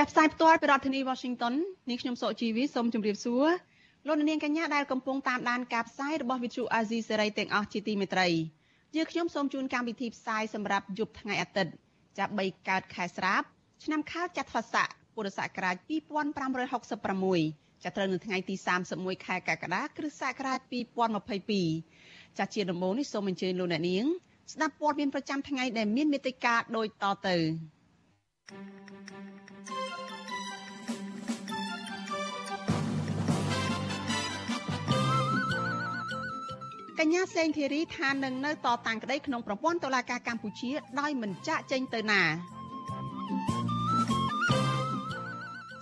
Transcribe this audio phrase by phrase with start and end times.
[0.02, 1.54] ាប់ផ្សាយផ្ទាល់ពីរដ្ឋធានី Washington
[1.88, 3.46] នាងខ្ញុំសុកជីវីសូមជម្រាបសួរ
[4.06, 8.28] លោកអ្នកនាងកញ្ញាដែលកំពុងតាមដានការផ្សាយរបស់ Vithu Azisaray សេរីទាំងអស់ជាទីមេត្រី
[8.96, 11.72] យើងខ្ញុំសូមជូនកម្មវិធីផ្សាយសម្រាប់យប់ថ្ងៃអាទិត្យ
[12.18, 13.42] ចាប់3កើតខែស្រាប
[13.84, 18.54] ឆ្នាំខាលចត្វាស័កពុរសករាជ2566ចាប់ត្រូវនៅថ្ងៃទី
[18.90, 20.60] 31ខែកក្កដាគ្រិស្តសករាជ
[21.48, 24.04] 2022ចាស់ជាដំបូងនេះសូមអញ្ជើញលោកអ្នកនាង
[24.52, 27.36] ស្ដាប់ព័ត៌មានប្រចាំថ្ងៃដែលមានមេត្តាដូចតទៅ
[37.00, 42.22] កញ្ញាសេងធីរីថានឹងនៅតតាំងក្តីក្នុងប្រព័ន្ធតុលាការកម្ពុជាដោយមិនចាក់ចេញទៅណា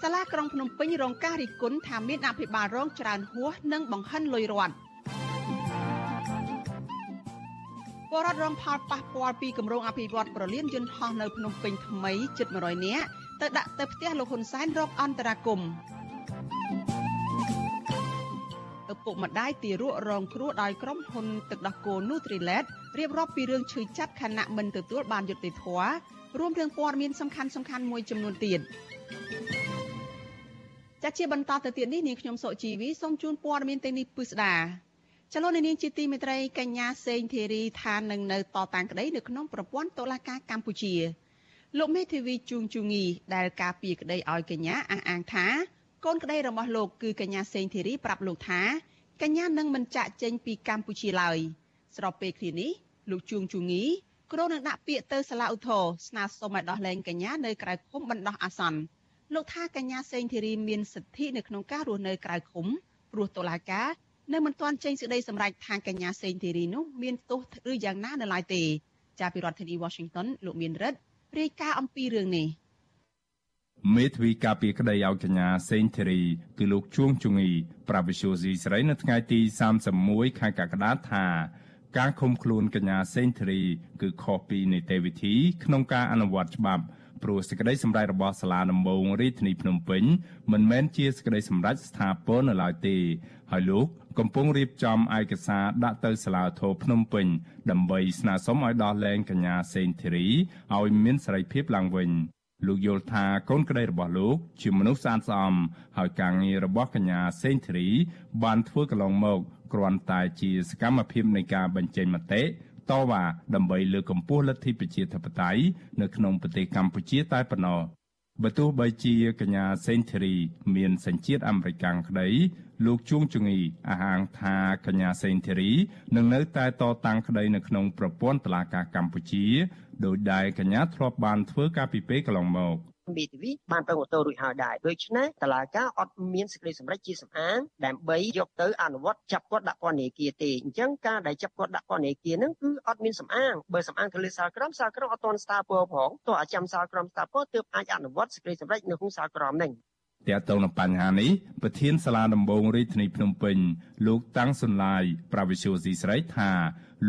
[0.03, 4.75] សាលាក្រុងភ្នំពេញរងការរិះគន់ថាមានអភិបាលរងច្រើនហួសនិងបង្ហិនលុយរដ្ឋ
[8.11, 13.07] បរដ្ឋរងផលប៉ះពាល់ពីគម្រោងអភិវឌ្ឍប្រលានយន្តហោះនៅភ្នំពេញថ្មីជិត100នាក់
[13.41, 15.69] ទៅដាក់ទៅផ្ទះលោកហ៊ុនសែនរកអន្តរាគមន៍
[18.95, 22.64] ឪពុកម្ដាយទារករងគ្រោះដោយក្រុមហ៊ុនទឹកដោះគោ Nutrilett
[22.98, 25.89] រៀបរាប់ពីរឿងឈឺចាប់ខណៈមិនទទួលបានយុត្តិធម៌
[26.39, 28.61] រួមទាំងព័ត៌មានសំខាន់សំខាន់មួយចំនួនទៀត
[31.03, 34.55] ចាជាបន្តទៅទៀតនេះនាងខ្ញុំសុជីវីសូមជូនព័ត៌មានទាំងនេះពិស្ដា
[35.33, 40.95] ចលនានាងជាទីមេត្រីកញ្ញាសេងធីរីថានឹងនៅតតាំងក្តីនៅក្នុងប្រព័ន្ធតុលាការកម្ពុជា
[41.79, 45.47] លោកមេធាវីជួងជូងីដែលការពីក្តីឲ្យកញ្ញាអះអាងថា
[46.05, 48.61] កូនក្តីរបស់លោកគឺកញ្ញាសេងធីរីប្រាប់លោកថា
[49.23, 51.39] កញ្ញានឹងមិនចាក់ចេញពីកម្ពុជាឡើយ
[51.97, 52.70] ស្របពេលគ្នានេះ
[53.11, 53.85] លោកជួងជូងី
[54.33, 58.80] គ្រោងនឹងដាក់ពាក្យទៅសាលាឧទ្ធរស្នើសុំឲ្យដោះលែងកញ្ញានៅក្រៅឃុំបណ្ដោះអាសន្ន
[59.35, 62.67] លោកថាកញ្ញាសេងធីរីមានសិទ្ធិនៅក្នុងការរស់នៅក្រៅឃុំ
[63.13, 63.89] ព្រោះតុលាការ
[64.33, 68.63] នៅមិនទាន់ចេញសេចក្តីសម្រេចថាកញ្ញាសេងធីរីនោះមានទោសឬយ៉ាងណានៅឡើយទេ
[69.20, 70.98] ចាប់ពីរដ្ឋធានី Washington លោកមានរិទ្ធ
[71.39, 72.47] រាយការណ៍អំពីរឿងនេះ
[73.92, 76.22] មេធាវីការពីក្តីឲ្យកញ្ញាសេងធីរី
[76.58, 77.48] គឺលោកជួងជងី
[77.89, 79.40] ប្រាវិសុយស៊ីស្រីនៅថ្ងៃទី
[79.90, 81.27] 31ខែកក្កដាថា
[81.98, 83.62] ការឃុំខ្លួនកញ្ញាសេងធីរី
[84.02, 85.34] គឺខុសពីនីតិវិធី
[85.64, 86.84] ក្នុងការអនុវត្តច្បាប់
[87.23, 90.02] ព្រោះសេចក្តីសម្រេចរបស់សាលាដំបងរាជធានីភ្នំពេញ
[90.52, 92.96] មិនមែនជាសេចក្តីសម្រេចស្ថាពរនៅឡើយទេ
[93.52, 93.86] ហើយលោក
[94.18, 97.27] កំពុងរៀបចំឯកសារដាក់ទៅសាលាធរភ្នំពេញ
[97.70, 100.27] ដើម្បីស្នើសុំឲ្យដោះលែងកញ្ញាសេងធីរី
[100.77, 102.11] ឲ្យមានសេរីភាពឡើងវិញ
[102.67, 105.55] លោកយល់ថាកូនក្តីរបស់លោកជាមនុស្សស្អាតស្អំ
[105.97, 107.89] ហើយការងាររបស់កញ្ញាសេងធីរី
[108.42, 109.41] បានធ្វើកន្លងមក
[109.73, 112.42] គ្រាន់តែជាសកម្មភាពនៃការបញ្ចេញមតិ
[112.91, 113.24] តវ៉ា
[113.55, 115.63] ដើម្បីលើកកម្ពស់លទ្ធិប្រជាធិបតេយ្យ
[116.01, 117.80] នៅក្នុងប្រទេសកម្ពុជាតែប៉ុណ្ណោះ
[118.42, 120.35] បើទោះបីជាកញ្ញាសេនធីរី
[120.77, 122.29] មានសញ្ជាតិអាមេរិកក្តី
[122.84, 123.58] លោកជួងជងី
[123.89, 124.56] អះអាងថា
[124.86, 125.72] កញ្ញាសេនធីរី
[126.17, 129.46] នឹងនៅតែតតាំងក្តីនៅក្នុងប្រព័ន្ធតុលាការកម្ពុជា
[130.05, 132.76] ដោយដែលកញ្ញាធ្លាប់បានធ្វើការពីពេលកន្លងមក
[133.17, 149.73] មេធាវីបានប្រឹងអូតូរួចហើយដែរដូច្នេះតឡាការអត់មានសេចក្តីសម្រេចជាសម្អាងដើម្បីយកទៅអនុវត្តចាប់គាត់ដាក់ពន្ធនាគារទេអញ្ចឹងការដែលចាប់គាត់ដាក់ពន្ធនាគារហ្នឹងគឺអត់មានសម្អាងបើសម្អាងទៅលើសាលក្រមសាលក្រមអត់ទាន់ស្ថាពរផងទោះអាចាំសាលក្រមស្ថាពរទើបអាចអនុវត្តសេចក្តីសម្រេចនៅក្នុងសាលក្រមហ្នឹង
[150.29, 151.31] តើតើនៅបញ្ហានេះ
[151.62, 153.56] ប្រធានសាលាដំបងរាជធានីភ្នំពេញ
[154.06, 156.50] លោកតាំងសុនឡាយប្រាវិសុយស៊ីស្រីថា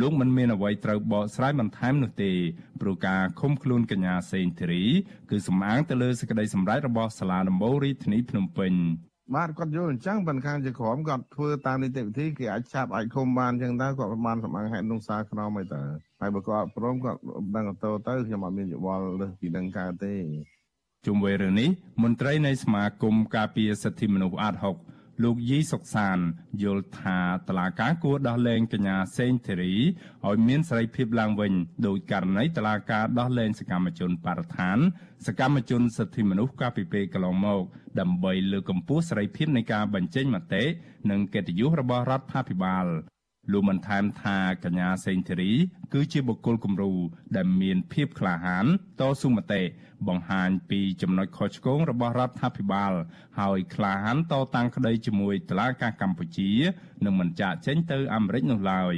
[0.02, 2.32] លោកមិនមានអ្វីត្រូវបកស្រាយបន្ថែមនោះទេ
[2.82, 4.84] ព្រោះការឃុំខ្លួនកញ្ញាសេងធីរី
[5.30, 8.74] គឺសំអាងទៅលើសេចក្តីសម្រេចរបស់សាលាដំបងរាជធានីភ្នំពេញ
[9.36, 15.84] បាទគាត់យល់អញ្ចឹងប៉ុន្តែខាងជាក្រុមគាត់ធ្វើតាមនីតិវិធីគេអាចចាប់អាចឃុំបានអញ្ចឹងតើគាត់បានសម្អាងហេតុក្នុងសារក្រមអីតើ
[16.22, 17.20] ហើយបើគាត់ព្រមគាត់
[17.56, 20.14] ដឹងទៅទៅខ្ញុំអត់មានយោបល់លើសពីនឹងកើតទេ
[21.06, 21.70] ជុំវិញរឿងនេះ
[22.04, 24.56] មន្ត្រីនៃសមាគមការពារសិទ្ធិមនុស្សអាត
[24.90, 26.18] 6លោកយីសុកសាន
[26.64, 29.74] យល់ថាតឡាការគួរដោះលែងកញ្ញាសេងធីរី
[30.26, 31.54] ឲ្យមានសេរីភាពឡើងវិញ
[31.88, 34.78] ដោយករណីតឡាការដោះលែងសកម្មជនបរិស្ថាន
[35.28, 37.62] សកម្មជនសិទ្ធិមនុស្សកាលពីពេលកន្លងមក
[38.00, 40.64] ដើម្បីលើកកម្ពស់សេរីភាពនៃការបញ្ចេញមតិ
[41.10, 42.86] និងកិត្តិយសរបស់រដ្ឋាភិបាល
[43.52, 45.54] លោកបានថែមថាកញ្ញាសេងធីរី
[45.94, 46.94] គឺជាបុគ្គលគំរូ
[47.36, 48.66] ដែលមានភាពក្លាហាន
[49.00, 49.62] តស៊ូមតិ
[50.08, 52.94] បង្ហាញពីចំណុចខុសឆ្គងរបស់រដ្ឋាភិបាល
[53.40, 56.52] ហើយក្លាហានតតាំងក្តីជាមួយតុលាការកម្ពុជា
[57.06, 58.96] នឹងមិនចាកចេញទៅអាមេរិកនោះឡើយ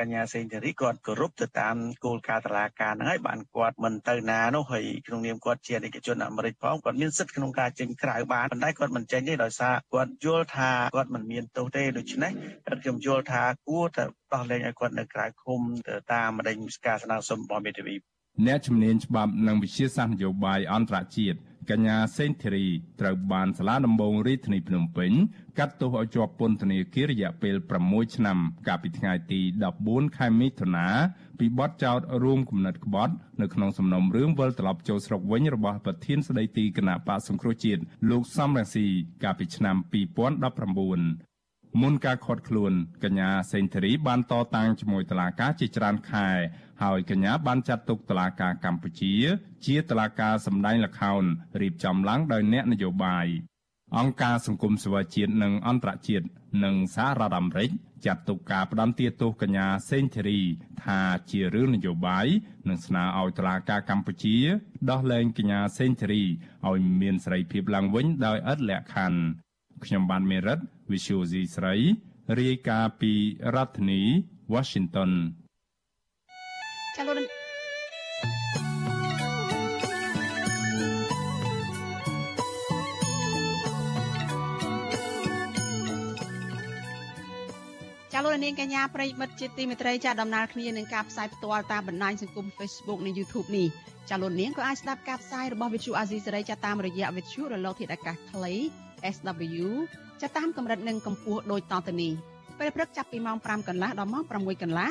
[0.00, 12.32] កញ្ញាសេងធារីគាត់គោរពទៅតាមគោលការណ៍តឡាការហ្នឹងហើយបានគាត់មិនទៅណានោះហើយក្នុងនាមគាត់ជាឯកជនអាមេរិកផងគាត់មានសិទ្ធិក្នុងការចេញក្រៅបានប៉ុន្តែគាត់មិនចេញទេដោយសារគាត់យល់ថាគាត់មិនមានទោសទេដូច្នេះ
[12.82, 14.04] ខ្ញុំយល់ថាគួរតែ
[14.34, 16.56] ដោះលែងឲ្យគាត់នៅក្រៅឃុំទៅតាមម្ដេច
[16.86, 17.96] ការស្នើសុំរបស់មេធាវី
[18.46, 21.38] អ្នកជំនាញច្បាប់និងវិជាសាស្ត្រនយោបាយអន្តរជាតិ
[21.70, 22.66] កញ្ញាសេនធីរី
[23.00, 25.12] ត្រូវបានសាលាដំបងរាជធានីភ្នំពេញ
[25.58, 27.54] កាត់ទោសឲ្យជាប់ពន្ធនាគាររយៈពេល
[27.84, 29.40] 6ឆ្នាំ កាលពីថ្ងៃទី
[29.78, 30.86] 14ខែមិថុនា
[31.38, 38.86] ពីបទចោទរួមគំនិតក្បត់នៅក្នុងសំណុំរឿងវិលត្រឡប់ចូលស្រុកវិញរបស់ប្រធានស្ដីទីគណៈបកសង្គ្រោះជាតិលោកសំរងស៊ី
[39.24, 39.76] កាលពីឆ្នាំ
[41.34, 41.36] 2019
[41.82, 42.72] មុនការខាត់ខ្លួន
[43.04, 46.28] កញ្ញាសេងធារីបានតតាំងជាមួយតុលាការជាច្រើនខែ
[46.82, 49.14] ហើយកញ្ញាបានចាត់ទុកតុលាការកម្ពុជា
[49.66, 51.24] ជាតុលាការសម្ដែងល្ខោន
[51.60, 53.26] រៀបចំឡើងដោយអ្នកនយោបាយ
[53.98, 56.26] អង្គការសង្គមសិវិជាតិនិងអន្តរជាតិ
[56.64, 57.70] និងសហរដ្ឋអាមេរិក
[58.06, 60.40] ចាត់ទុកការផ្ដន្ទាទោសកញ្ញាសេងធារី
[60.84, 61.00] ថា
[61.30, 62.26] ជារឿងនយោបាយ
[62.68, 64.36] និងស្នើឲ្យតុលាការកម្ពុជា
[64.90, 66.22] ដោះលែងកញ្ញាសេងធារី
[66.66, 69.20] ឲ្យមានសេរីភាពឡើងវិញដោយឥតលក្ខខណ្ឌ
[69.84, 70.58] ខ្ញុំបានមេរិត
[70.90, 71.74] Visual C ស្រី
[72.40, 73.12] រាយការណ៍ពី
[73.54, 74.02] រដ្ឋធានី
[74.54, 75.12] Washington
[76.96, 77.16] ចាលោក
[88.12, 93.68] ចាលោកនាងកញ្ញាប្រិមិត្តជាទីមេត្រីចាដំណើរគ្នានឹងការផ្សាយផ្ទាល់តាមបណ្ដាញសង្គម Facebook និង YouTube នេះ
[94.10, 98.52] ចាលោកនាងក៏អាចស្ដាប់ការផ្សាយរបស់ Vithu Azizi សេរីចាតាមរយៈ Vithu រលកធាតុអាកាសខ្លី
[99.14, 99.66] SW
[100.22, 102.12] ចាតាមកម្រិតនិងកម្ពស់ដូចតទៅនេះ
[102.58, 104.90] ពេលព្រឹកចាប់ពីម៉ោង5កន្លះដល់ម៉ោង6កន្លះ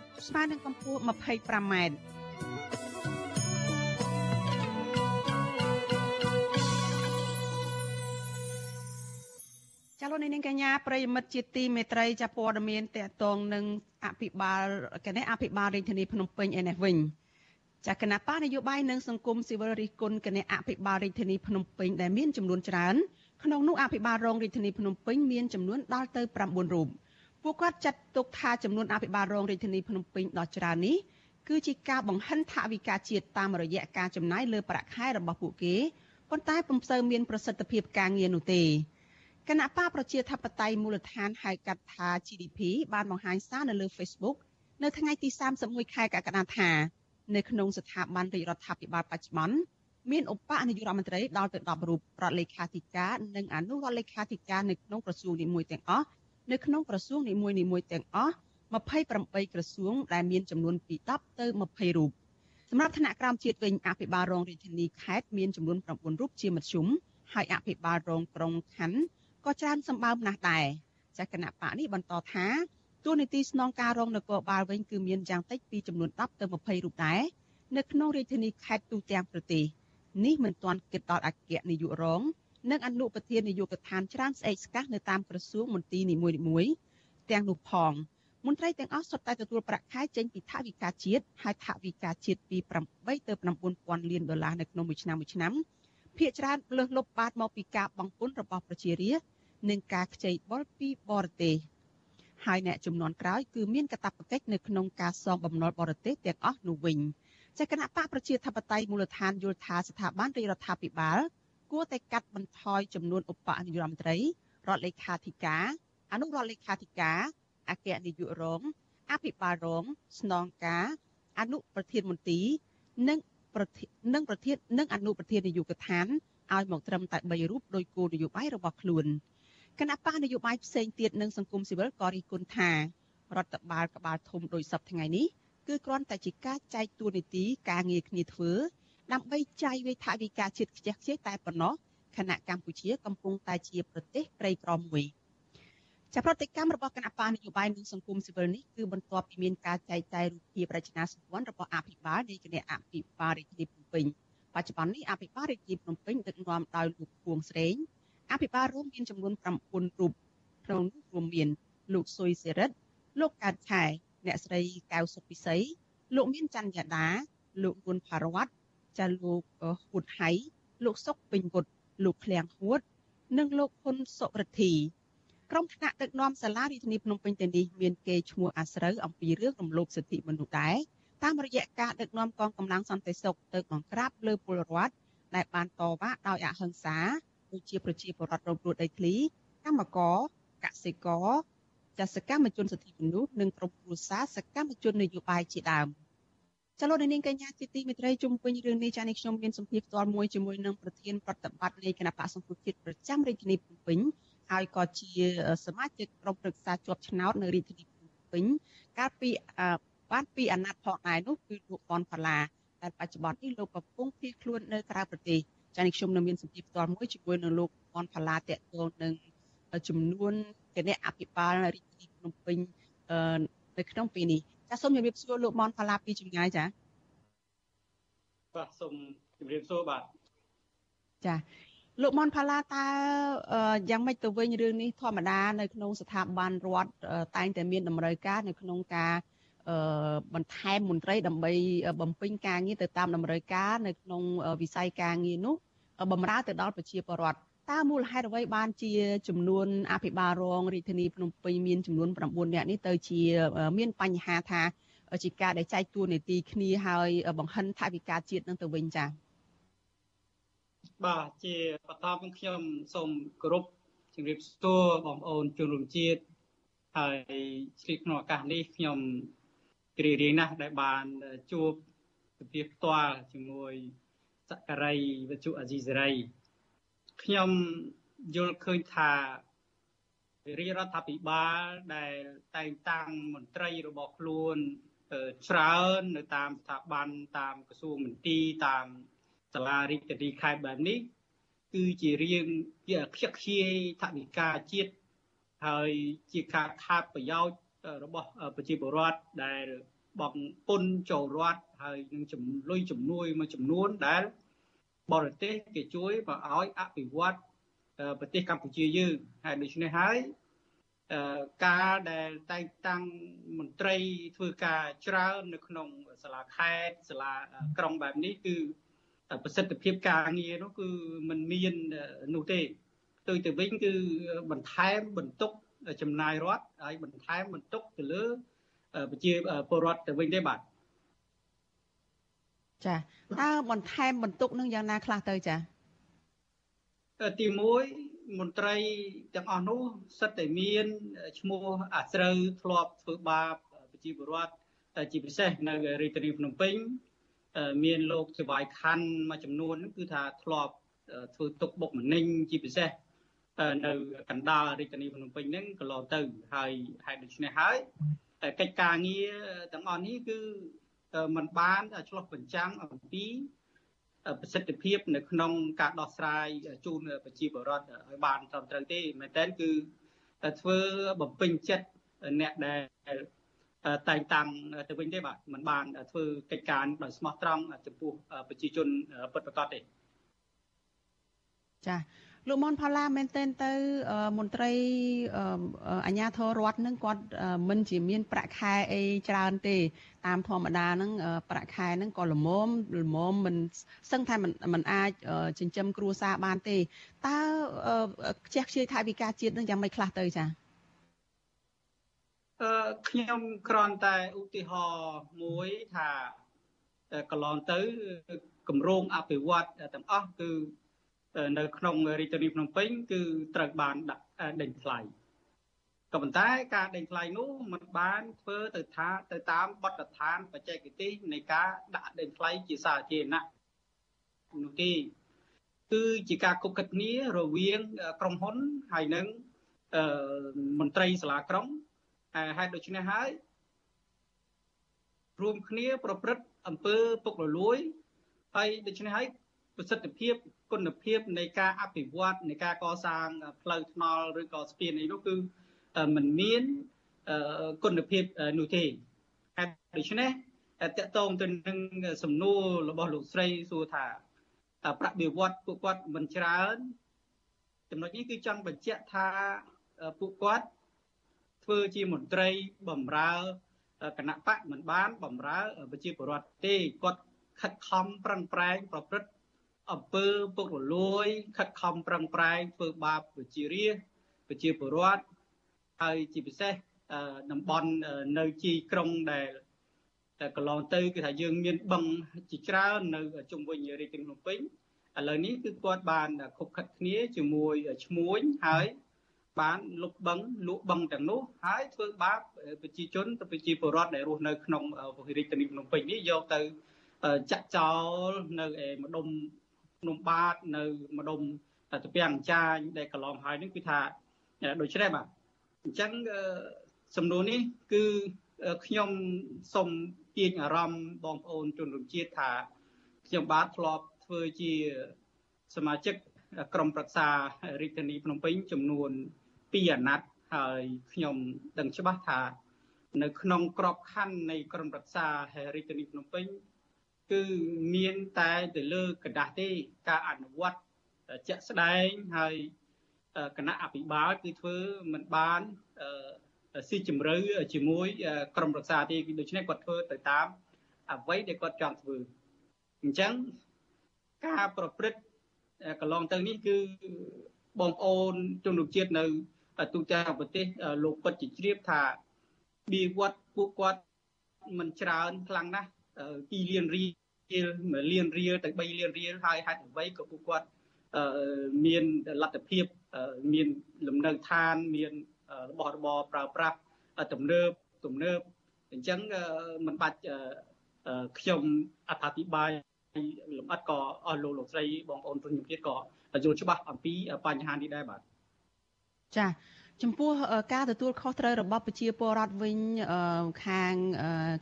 [0.27, 1.73] ស្មើនឹងកម្ពស់ 25m
[9.99, 13.65] ចាលោកនាងកញ្ញាប្រិយមិត្តជាទីមេត្រីចាព័ត៌មានតកតងនឹង
[14.05, 14.65] អភិបាល
[15.05, 16.97] កណេអភិបាលរាជធានីភ្នំពេញឯនេះវិញ
[17.87, 22.95] ចាគណៈបកនយោបាយនិងសង្គមស៊ីវិលរិះគន់គណៈអភិបាលរាជធានីភ្នំពេញដែលមានចំនួនច្រើន
[23.43, 26.87] ក្នុងនោះអភិបាលរងរាជធានីភ្នំពេញមានចំនួនដល់ទៅ9រូប
[27.43, 30.97] ពួកគាត់ចាត់ទុកថាចំនួនអភិបាលរងរាជធានីភ្នំពេញដ៏ច្រើននេះ
[31.47, 35.75] គឺជាការបង្ហិនថវិកាជាតិតាមរយៈការចំណាយលើប្រាក់ខែរបស់ពួកគេ
[36.29, 38.63] ប៉ុន្តែពុំសូវមានប្រសិទ្ធភាពការងារនោះទេ
[39.49, 42.59] គណៈបកប្រជាធិបតេយ្យមូលដ្ឋានហៅកាត់ថា GDP
[42.93, 44.37] បានបង្ហាញសារនៅលើ Facebook
[44.83, 45.29] នៅថ្ងៃទី
[45.61, 46.69] 31ខែកក្កដាថា
[47.35, 49.57] នៅក្នុងស្ថាប័នរាជរដ្ឋាភិបាលបច្ចុប្បន្ន
[50.11, 56.05] មានឧបនាយករដ្ឋមន្ត្រីដល់ទៅ10រូបរដ្ឋលេខាធិការនិងអនុរដ្ឋលេខាធិការនៅក្នុងក្រសួងនីមួយទាំងអស់
[56.51, 58.35] នៅក្នុងក្រសួងនីមួយនីមួយទាំងអស់
[58.93, 62.11] 28ក្រសួងដែលមានចំនួនពី10ទៅ20រូប
[62.69, 66.85] សម្រាប់ថ្នាក់ក្រោមជាតិវិញអភិបាលរងរាជធានីខេត្តមានចំនួន9រូបជាមធ្យម
[67.33, 68.99] ហើយអភិបាលរងក្រុងខណ្ឌ
[69.45, 70.65] ក៏ច្រើនសម្បើមណាស់ដែរ
[71.17, 72.47] ចាគណៈបកនេះបន្តថា
[73.05, 77.21] ទួលនីតិស្នងការរងនគរបាលវិញគឺមានយ៉ាងតិចពីចំនួន10ទៅ20រូបដែរ
[77.77, 79.63] នៅក្នុងរាជធានីខេត្តទូទាំងប្រទេស
[80.25, 82.21] នេះមិនទាន់គិតដល់អគ្គនាយករង
[82.69, 86.15] និងអនុប្រធាននាយកដ្ឋានច្រើនស្អែកស្កះនៅតាមក្រសួងមន្ទីរនី
[86.47, 86.73] មួយៗ
[87.31, 87.93] ទាំងនោះផង
[88.47, 92.57] មន្ត្រីទាំងអស់សុទ្ធតែទទួលប្រាក់ខែចេញពីថវិកាជាតិហើយថវិកាជាតិពី
[92.93, 93.33] 8ទៅ
[93.73, 95.53] 9000លានដុល្លារនៅក្នុងមួយឆ្នាំមួយឆ្នាំ
[96.17, 99.27] ភាគច្រើនលើសលប់បាតមកពីការបង់ពន្ធរបស់ប្រជារាស្ត្រ
[99.69, 101.55] និងការខ្ចីបុលពីបរទេស
[102.45, 106.97] ហើយអ្នកចំនួនក្រោយគឺមានកាតព្វកិច្ចនៅក្នុងការសងបំណុលបរទេសទាំងអស់នោះវិញ
[107.57, 111.19] ជាគណៈបកប្រជាធិបតេយ្យមូលដ្ឋានយល់ថាស្ថាប័នរាជរដ្ឋាភិបាល
[111.71, 115.65] គួរតែកាត់បន្ថយចំនួនឧបនាយករដ្ឋមន្ត្រីរដ្ឋលេខាធិការ
[116.11, 117.19] អនុរដ្ឋលេខាធិការ
[117.69, 118.61] អគ្គនាយករង
[119.11, 119.83] អភិបាលរង
[120.19, 120.85] ស្នងការ
[121.39, 122.45] អនុប្រធានមន្ទីរ
[123.09, 123.19] និង
[123.55, 126.07] ប្រធាននិងប្រធាននិងអនុប្រធាននាយកដ្ឋាន
[126.53, 129.05] ឲ្យមកត្រឹមតែ3រូបដោយគោលនយោបាយរបស់ខ្លួន
[129.79, 132.71] គណៈបកនយោបាយផ្សេងទៀតនិងសង្គមស៊ីវិលក៏រិះគន់ថា
[133.37, 135.27] រដ្ឋបាលក្បាលធំដោយសពថ្ងៃនេះ
[135.67, 138.51] គឺគ្រាន់តែជាការចែកតួនាទីការងារគ្នាធ្វើ
[139.13, 141.73] ដើម្បីចាយវេថវិកាជាតិខ្ជះខ្ជាយតែប៉ុណ្ណោះ
[142.17, 145.03] ខណៈកម្ពុជាកំពុងតែជាប្រទេសក្រីក្រមួយ
[146.13, 154.05] ចាប់ប្រតិកម្មរបស់គណៈបានយោបាយនិងសង្គមស៊ីវិលនេះគឺបន្ទាប់ពីមានការចែកចាយរូបភាពរចនាសម្ព័ន្ធរបស់អភិបាលនៃគណៈអភិបាលរាជធានីភ្នំពេញ
[154.55, 157.75] បច្ចុប្បន្ននេះអភិបាលរាជធានីភ្នំពេញដឹកនាំដោយលោកពួងស្រេង
[158.31, 160.11] អភិបាលរួមមានចំនួន9រូប
[160.65, 161.47] ក្នុងនោះរួមមាន
[161.93, 162.69] លោកសុយសេរិត
[163.19, 163.83] លោកកើតឆែ
[164.25, 164.61] អ្នកស្រី
[164.93, 165.57] កៅសុពិសី
[166.15, 167.07] លោកមានច័ន្ទយ៉ាដា
[167.63, 168.51] លោកហ៊ុនផារ៉ាត់
[168.99, 170.29] ចាលោកហ៊ុនហៃ
[170.85, 171.63] លោកសុកពេញពុត
[172.05, 172.79] លោកឃ្លាំងហួត
[173.37, 174.73] និងលោកហ៊ុនសុរិទ្ធី
[175.51, 180.75] ក្រុមថ្នាក់ដឹកនាំសាលារាជធានីភ្នំពេញទៅនេះមានគេឈ្មោះអាស្រូវអំពីរឿងរំលោភសិទ្ធិមនុស្សដែរ
[181.23, 184.93] តាមរយៈការដឹកនាំកងកម្លាំងសន្តិសុខទៅបង្ក្រាបលើពលរដ្ឋ
[185.35, 186.97] ដែលបានតវ៉ាដោយអហិង្សា
[187.51, 189.15] ដូចជាប្រជាពលរដ្ឋរងគ្រោះដីធ្លី
[189.65, 190.17] កម្មករ
[190.63, 191.27] កសិករ
[191.99, 195.87] ចាសកម្មជនសិទ្ធិមនុស្សនិងក្រុមគ្រួសារសកម្មជននយោបាយជាដើម
[196.81, 203.99] ចលនានាងកញ្ញាជាទីមេត្រីជុំវិញរឿងនេះចានេះខ្ញុំមានសម្ភារផ្ទាល់មួយជាមួយនឹងប្រធានប្រតិបត្តិនៃគណៈបកសង្គ្រោះជាតិប្រចាំរាជធានីភ្នំពេញ
[204.51, 205.09] ហើយក៏ជា
[205.65, 208.43] សមាជិកក្រុមប្រឹក្សាជាប់ឆ្នោតនៅរាជធានីភ្នំពេញ
[208.97, 209.29] កាលពី
[210.11, 212.37] បានពីអាណត្តិផងដែរនោះគឺលោកប៉ុនផាឡា
[212.81, 215.39] តែបច្ចុប្បន្ននេះលោកកំពុងភៀសខ្លួននៅក្រៅប្រទេស
[215.75, 219.13] ចានេះខ្ញុំនៅមានសម្ភារផ្ទាល់មួយជាមួយនឹងលោកប៉ុនផាឡាតេតងនឹង
[219.87, 220.33] ចំនួន
[220.75, 222.57] គណៈអភិបាលរាជធានីភ្នំពេញ
[223.77, 224.41] នៅក្នុងពេលនេះ
[224.71, 226.65] ចាសូមជម្រាបសួរលោកមនផាឡាពីចម្ងាយចា
[228.55, 228.93] បាទសូម
[229.37, 230.03] ជម្រាបសួរបាទ
[231.25, 231.35] ចា
[232.01, 232.85] លោកមនផាឡាតើ
[233.89, 236.91] យ៉ាងម៉េចទៅវិញរឿងនេះធម្មតានៅក្នុងស្ថាប័នរដ្ឋ
[237.37, 239.13] តែងតែមានតម្រូវការនៅក្នុងការ
[240.33, 241.51] បន្ថែមមន្ត្រីដើម្បី
[242.01, 244.21] បំពេញការងារទៅតាមតម្រូវការនៅក្នុង
[244.61, 245.55] វិស័យការងារនោះ
[246.11, 247.39] បំរើទៅដល់ប្រជាពលរដ្ឋ
[247.71, 248.93] តើមូលហេតុអ្វីបានជា
[249.27, 253.21] ចំនួនអភិបាលរងរាជធានីភ្នំពេញមានចំនួន9នាក់នេះទៅជា
[253.77, 254.61] មានបញ្ហាថា
[255.23, 257.09] ជាការដែលចែកទួនាទីគ្នាហើយ
[257.39, 259.07] បង្ហិនថវិកាជាតិនឹងទៅវិញចា៎
[261.05, 261.55] បាទជា
[261.87, 262.61] បឋមខ្ញុំ
[262.93, 263.09] សូម
[263.41, 263.65] គោរព
[264.15, 266.21] ជម្រាបសួរបងប្អូនជនរួមជាតិ
[266.97, 267.17] ហើយ
[267.81, 268.97] ឆ្លៀតក្នុងឱកាសនេះខ្ញុំ
[269.97, 271.05] គ្រារៀងណាស់ដែលបាន
[271.51, 271.71] ជួប
[272.39, 273.73] សភាផ្ទាល់ជាមួយ
[274.49, 274.95] សក្ការី
[275.29, 276.11] វិទ្យុអាស៊ីសេរី
[277.23, 277.49] ខ្ញុំ
[278.35, 279.11] យល់ឃើញថា
[280.59, 281.63] រាជរដ្ឋាភិបាល
[281.95, 282.15] ដែល
[282.55, 284.57] តែងតាំងមន្ត្រីរបស់ខ្លួន
[285.47, 287.07] ច្រើននៅតាមស្ថាប័ន
[287.39, 288.85] តាមក្រសួងមន្ទីរតាម
[289.53, 290.99] សាលារាជធានីខេត្តបែបនេះ
[291.73, 292.47] គឺជារៀង
[292.87, 294.91] ជាខ្ជិះខ្ជាយថវិកាជាតិ
[295.67, 295.91] ហើយ
[296.31, 297.57] ជាការខាតប្រយោជន៍
[298.03, 299.65] របស់ប្រជាពលរដ្ឋដែល
[300.21, 300.35] បង
[300.67, 304.23] ពុនចូលរដ្ឋហើយនឹងចំលុយចំនួនមួយចំនួនដែល
[305.13, 307.37] បរទេសគេជួយមកឲ្យអភិវឌ្ឍ
[308.19, 310.17] ប្រទេសកម្ពុជាយើងហើយដូច្នេះហើយ
[311.65, 313.03] ការដែលតែងតាំង
[313.59, 313.95] មន្ត្រី
[314.37, 315.87] ធ្វើការច្រើននៅក្នុង
[316.23, 317.33] សាលាខេត្តសាលា
[317.77, 318.55] ក្រុងបែបនេះគឺ
[319.43, 320.89] ប្រសិទ្ធភាពការងារនោះគឺ
[321.29, 321.73] มันមាន
[322.35, 322.59] នោះទេ
[323.19, 323.93] ផ្ទុយទៅវិញគឺ
[324.51, 325.51] បន្ថែមបន្ទុក
[326.01, 328.23] ចំណាយរដ្ឋហើយបន្ថែមបន្ទុកទៅលើ
[329.11, 329.31] ប្រជា
[329.69, 330.59] ពលរដ្ឋទៅវិញទេបាទ
[332.85, 335.55] ចាតើបន្ថែមបន្ទុកនឹងយ៉ាងណាខ្លះទៅចា
[337.39, 337.47] ទី
[337.93, 338.75] 1មន្ត្រី
[339.35, 339.81] ទាំងអស់នោះ
[340.19, 340.85] សិតតែមាន
[341.39, 341.63] ឈ្មោះ
[341.95, 343.53] អាស្រូវធ្លាប់ធ្វើបាប
[343.91, 344.53] ប្រជាពលរដ្ឋ
[344.95, 346.73] តែជាពិសេសនៅរាជធានីភ្នំពេញ
[347.83, 350.73] មានលោកសវាយខណ្ឌមួយចំនួនគឺថាធ្លាប់
[351.35, 352.89] ធ្វើទុកបុកម្នេញជាពិសេស
[353.85, 353.91] នៅ
[354.29, 356.19] កណ្ដាលរាជធានីភ្នំពេញហ្នឹងកន្លងទៅ
[356.53, 356.71] ហើយ
[357.05, 357.77] ហេតុដូច្នេះហើយ
[358.59, 359.31] កិច្ចការងារ
[359.73, 360.39] ទាំងអស់នេះគឺ
[361.36, 363.24] มันបានឆ្លុះបញ្ចាំងអំពី
[364.40, 366.48] ប្រសិទ្ធភាពនៅក្នុងការដោះស្រាយ
[366.86, 369.70] ជូនប្រជាពលរដ្ឋឲ្យបានត្រឹមត្រូវទេមែនតើគឺ
[370.60, 370.78] ធ្វើ
[371.20, 371.86] បំពេញចិត្ត
[372.40, 372.80] អ្នកដែល
[374.08, 374.48] តែងតាំង
[374.88, 378.12] ទៅវិញទេបាទมันបានធ្វើកិច្ចការដោយស្មោះត្រង់ចំពោះ
[378.48, 378.88] ប្រជាជន
[379.32, 379.80] ពិតប្រាកដទេ
[381.86, 381.96] ចា
[382.47, 383.73] លោកមនផល្លាមែនទែនទៅ
[384.37, 384.71] មន្ត្រី
[386.05, 387.23] អាជ្ញាធររដ្ឋនឹងគាត់
[387.69, 389.77] មិនជាមានប្រាក់ខែអីច្រើនទេ
[390.27, 391.11] តាមធម្មតាហ្នឹង
[391.49, 392.67] ប្រាក់ខែហ្នឹងក៏ល្មម
[393.01, 393.55] ល្មមមិន
[394.11, 395.11] សឹងថាមិនមិនអាច
[395.59, 396.77] ចិញ្ចឹមគ្រួសារបានទេ
[397.25, 397.37] តើ
[398.47, 400.45] ខ្ជះខ្ជាយថវិកាជាតិនឹងយ៉ាងម៉េចខ្លះទៅចា
[402.61, 402.73] អឺ
[403.09, 406.09] ខ្ញុំគ្រាន់តែឧទាហរណ៍មួយថា
[407.31, 407.79] កន្លងទៅ
[408.69, 410.51] គម្រោងអភិវឌ្ឍទាំងអស់គឺ
[411.57, 413.21] នៅក្នុងរាជធានីភ្នំពេញគឺ
[413.55, 414.25] ត្រូវបានដាក់
[414.61, 414.99] ដេញថ្លៃ
[416.13, 423.45] ក៏ប៉ុន្តែការដេញថ្លៃនោះมันបានធ្វើទៅថាទៅតាមបទដ្ឋានបច្ចេកទេសនៃការដាក់ដេញថ្លៃជាសាធារណៈ
[424.63, 424.91] នោះទេ
[425.91, 427.81] គឺជាការគប់គិតគ្នារវាង
[428.21, 428.57] ក្រុមហ៊ុន
[428.93, 429.25] ហើយនឹង
[430.79, 431.65] មន្ត្រីសាលាក្រុង
[432.57, 433.29] ហេតុដូច្នេះហើយ
[435.41, 437.77] រួមគ្នាប្រព្រឹត្តអំពើពុករលួយ
[438.55, 439.25] ហើយដូច្នេះហើយ
[439.75, 440.33] ប្រសិទ្ធភាព
[440.71, 443.27] គុណភាពនៃការអភិវឌ្ឍនៃការកសាង
[443.61, 445.35] ផ្លូវថ្នល់ឬក៏ស្ពានអីនោះគឺ
[446.15, 446.63] มันមាន
[447.83, 448.23] គុណភាព
[448.59, 448.83] នោះទេ
[449.57, 450.29] ហើយដូច្នេះ
[450.97, 451.77] តកតងទៅនឹង
[452.23, 454.05] សំណួររបស់លោកស្រីសួរថា
[454.99, 456.77] ប្រាក់បៀវត្សពួកគាត់មិនច្រើន
[457.89, 459.27] ចំណុចនេះគឺចង់បញ្ជាក់ថា
[460.19, 460.67] ពួកគាត់
[461.63, 462.49] ធ្វើជាមន្ត្រី
[462.89, 463.33] បម្រើ
[464.17, 465.59] គណៈបកមិនបានបំរើ
[465.91, 467.21] ប្រជាពលរដ្ឋទេគាត់
[467.61, 469.29] ខិតខំប្រឹងប្រែងប្រព្រឹត្ត
[469.91, 474.03] អំពើពុករលួយ ខិតខំប្រឹងប្រែងធ្វើបាបប្រជារាស្ត្រ
[474.47, 475.23] ប្រជាពលរដ្ឋ
[476.01, 476.73] ហើយជាពិសេស
[477.51, 477.89] តំបន់
[478.37, 479.49] នៅជីក្រុងដែល
[480.39, 482.03] តែកន្លងទៅគឺថាយើងមានបឹង
[482.51, 483.21] ជាច្រើននៅ
[483.51, 484.59] ជុំវិញរាជធានីភ្នំពេញ
[485.19, 488.85] ឥឡូវនេះគឺគាត់បានខົບខិតគ្នាជាមួយឈ្មួញហើយ
[489.59, 492.39] បានលុបបឹងលក់បឹងទាំងនោះហើយធ្វើបាប
[492.81, 494.83] ប្រជាជនទៅប្រជាពលរដ្ឋដែលរស់នៅក្នុង
[495.37, 496.59] រាជធានីភ្នំពេញនេះយកទៅ
[497.51, 497.91] ចាក់ចោ
[498.29, 499.27] លនៅឯម្ដុំ
[500.01, 500.83] ភ្នំបាទនៅ
[501.17, 501.39] ម្ដុំ
[501.91, 503.99] តាពាំងចាញដែលកន្លងហើយនេះគឺថា
[504.81, 505.27] ដូច្នេះបាទ
[505.83, 506.11] អញ្ចឹង
[507.17, 507.59] សំណួរនេះ
[507.93, 508.03] គឺ
[508.85, 509.09] ខ្ញុំ
[509.73, 509.89] សូម
[510.37, 512.51] ទាញអារម្មណ៍បងប្អូនជនរួមជាតិថា
[513.27, 514.73] ខ្ញុំបាទធ្លាប់ធ្វើជា
[515.75, 516.15] សមាជិក
[516.73, 517.27] ក្រុមប្រឹក្សា
[517.81, 519.11] រាជធានីភ្នំពេញចំនួន
[519.53, 520.81] 2អាណត្តិហើយ
[521.13, 521.35] ខ្ញុំ
[521.79, 522.39] ដឹងច្បាស់ថា
[523.23, 525.25] នៅក្នុងក្របខ័ណ្ឌនៃក្រុមប្រឹក្សា
[525.75, 526.45] រាជធានីភ្នំពេញ
[527.32, 527.42] គឺ
[527.94, 529.68] មានតែទៅលើกระดาษទេ
[530.08, 530.78] ការអនុវត្ត
[531.48, 532.54] ជាក់ស្ដែងហើយ
[533.56, 534.76] គណៈអភិបាលគឺធ្វើ
[535.12, 535.60] មិនបាន
[536.88, 537.36] ស៊ីជម្រៅ
[537.74, 538.08] ជាមួយ
[538.56, 540.46] ក្រមរក្សាទេដូច្នេះគាត់ធ្វើទៅតាម
[541.12, 542.16] អ្វីដែលគាត់ចង់ធ្វើ
[543.02, 543.34] អញ្ចឹង
[544.46, 545.20] ការប្រព្រឹត្ត
[546.00, 546.76] កន្លងទៅនេះគឺ
[547.80, 549.24] បងប្អូនជនរួមជាតិនៅ
[549.94, 550.66] ទូទាំងប្រទេស
[551.04, 552.02] លោកពិតជាជ្រាបថា
[552.92, 554.00] បៀវត្តពួកគាត់
[554.78, 555.88] មិនច្រើនខ្លាំងណាស់
[556.19, 557.05] 2លានរៀ
[557.65, 560.67] ល1លានរៀលទៅ3លានរៀលហើយហេតុអ្វីក៏ពួកគាត់
[561.85, 562.03] មាន
[562.41, 562.85] លទ្ធភាព
[563.53, 563.67] មាន
[564.07, 565.13] លំនៅឋានមាន
[565.71, 566.77] របស់របរប្រើប្រាស់
[567.33, 567.69] ទំនើប
[568.05, 568.39] ទំនើប
[568.93, 569.19] អញ្ចឹង
[569.85, 570.19] មិនបាច់
[571.39, 571.61] ខ្ញុំ
[572.09, 572.71] អត្ថាធិប្បាយ
[573.57, 575.95] លម្អិតក៏អស់លោកលោកស្រីបងប្អូនជនជាតិក៏
[576.43, 577.13] យល់ច្បាស់អំពី
[577.45, 578.21] បញ្ហានេះដែរបាទ
[579.37, 579.45] ចា
[580.03, 580.31] ចំពោះ
[580.73, 582.77] ការទទួលខុសត្រូវរបស់ប្រជាពលរដ្ឋវិញ
[583.65, 583.93] ខាង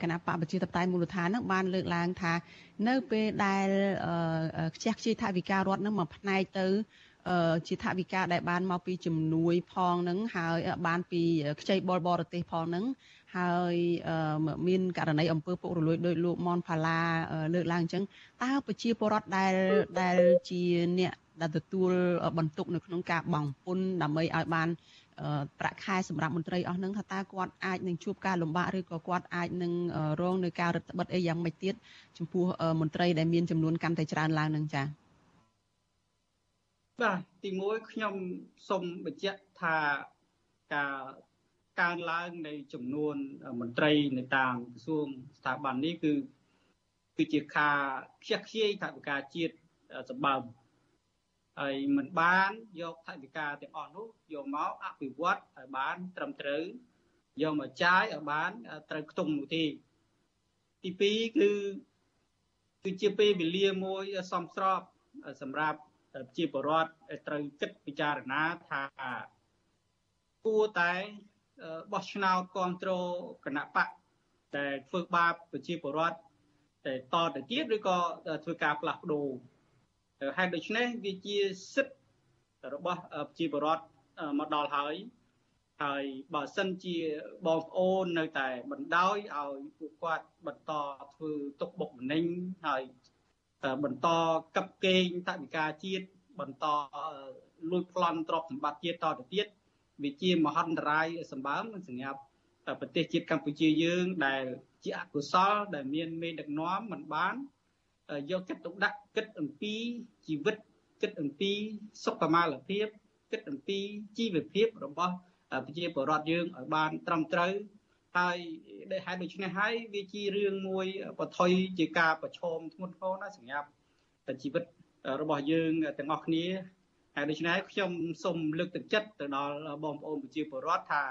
[0.02, 2.34] គណៈបកប្រជាតបតៃមូលដ្ឋាននឹងបានលើកឡើងថា
[2.88, 3.68] នៅពេលដែល
[4.76, 6.68] ខ្ជះខ្ជាយថវិការដ្ឋនឹងមកផ្នែកទៅ
[7.68, 11.22] ជាថវិកាដែលបានមកពីជំនួយផងនឹងហើយបានពី
[11.62, 12.86] ខ្ចីបុលបរទេសផងនឹង
[13.38, 13.76] ហើយ
[14.68, 17.00] មានករណីអំពើពុករលួយដោយលោកមនផាឡា
[17.54, 18.04] លើកឡើងអញ្ចឹង
[18.44, 19.54] តើប្រជាពលរដ្ឋដែល
[20.02, 20.18] ដែល
[20.50, 20.62] ជា
[21.00, 21.92] អ្នកដែលទទួល
[22.38, 24.70] បន្ទុកនៅក្នុងការបង់ពន្ធដើម្បីឲ្យបាន
[25.60, 29.74] ប្រាក់ខែសម្រាប់មន្ត្រីអស់នឹងថាតើគាត់អាចនឹងជួបការលំបាកឬក៏គាត់អាចនឹង
[30.22, 31.76] រងនៅការរឹតបន្តឹងអីយ៉ាងម៉េចទៀត
[32.18, 32.46] ចំពោះ
[32.82, 34.86] មន្ត្រីដែលមានចំនួនកាន់តែច្រើនឡើងនឹងចា៎
[37.02, 38.16] បាទទី1ខ្ញុំ
[38.70, 39.76] សូមបញ្ជាក់ថា
[40.74, 40.96] ការ
[41.80, 43.16] កើនឡើងនៃចំនួន
[43.60, 46.14] មន្ត្រីនៅតាមក្រសួងស្ថាប័ននេះគឺ
[47.18, 47.80] គឺជាការ
[48.24, 49.54] ខ្ជះខ្ជាយថវិកាជាតិ
[50.10, 50.42] សម្បើម
[51.60, 56.64] ហើយមិនបានយកថវិកាទាំងអស់នោះយកមកអភិវឌ្ឍឲ្យបានត្រឹមត្រូវ
[57.42, 58.52] យកមកចាយឲ្យបាន
[58.90, 59.66] ត្រូវខ្ទង់នោះទេ
[60.84, 61.52] ទី2គឺ
[62.84, 64.82] គឺជាពេលវេលាមួយសំស្រប
[65.42, 65.80] សម្រាប់
[66.38, 66.92] ជាបរដ្ឋ
[67.28, 68.82] ត្រូវគិតពិចារណាថា
[70.46, 70.94] គួរតែ
[71.94, 73.10] បោះឆ្នោតគ្រប់គ្រង
[73.46, 73.88] គណៈបក
[74.58, 76.18] ដែលធ្វើបាបប្រជាពលរដ្ឋ
[76.86, 77.98] តែតទៅទៀតឬក៏
[78.44, 79.30] ធ្វើការផ្លាស់ប្ដូរ
[80.38, 81.38] ហេតុដូច្នេះវាជា
[81.74, 83.84] សិទ្ធិរបស់ប្រជាពលរដ្ឋ
[84.40, 84.96] មកដល់ហើយ
[85.84, 86.04] ហើយ
[86.34, 86.98] បើសិនជា
[87.48, 90.72] បងប្អូននៅតែបណ្ដោយឲ្យពួកគាត់បន្ត
[91.16, 92.26] ធ្វើទុកបុកម្នេញ
[92.68, 92.84] ហើយ
[93.84, 94.08] បន្ត
[94.56, 96.06] កັບកេងតវិការជាតិ
[96.40, 96.66] បន្ត
[97.70, 99.48] លួចប្លន់ទ្រព្យសម្បត្តិជាតិតទៅទៀត
[100.04, 102.22] វាជាមហន្តរាយសម្បើមសម្រាប់
[102.82, 104.44] ប្រទេសជាតិកម្ពុជាយើងដែល
[104.84, 107.36] ជាអកុសលដែលមានមេដឹកនាំមិនបាន
[108.32, 109.74] យកចិត្តទុកដាក់គិតអំពី
[110.28, 110.56] ជីវិត
[111.02, 111.52] គិតអំពី
[112.04, 112.88] សុខុមាលភាព
[113.32, 113.80] គិតអំពី
[114.18, 115.14] ជីវភាពរបស់
[115.66, 117.54] ប្រជាពលរដ្ឋយើងឲ្យបានត្រឹមត្រូវ
[118.18, 118.38] ហើយ
[118.92, 120.88] ដែលហេតុដូច្នេះហើយវាជារឿងមួយ
[121.20, 123.70] បថុយជាការប្រឈមធ្ងន់ធ្ងរណាស់សម្រាប់
[124.44, 124.64] ជីវិត
[125.22, 126.46] របស់យើងទាំងអស់គ្នា
[127.16, 127.92] ហើយដូច្នេះខ្ញុំ
[128.24, 131.04] សូមលើកទឹកចិត្តទៅដល់បងប្អូនប្រជាពលរដ្ឋថា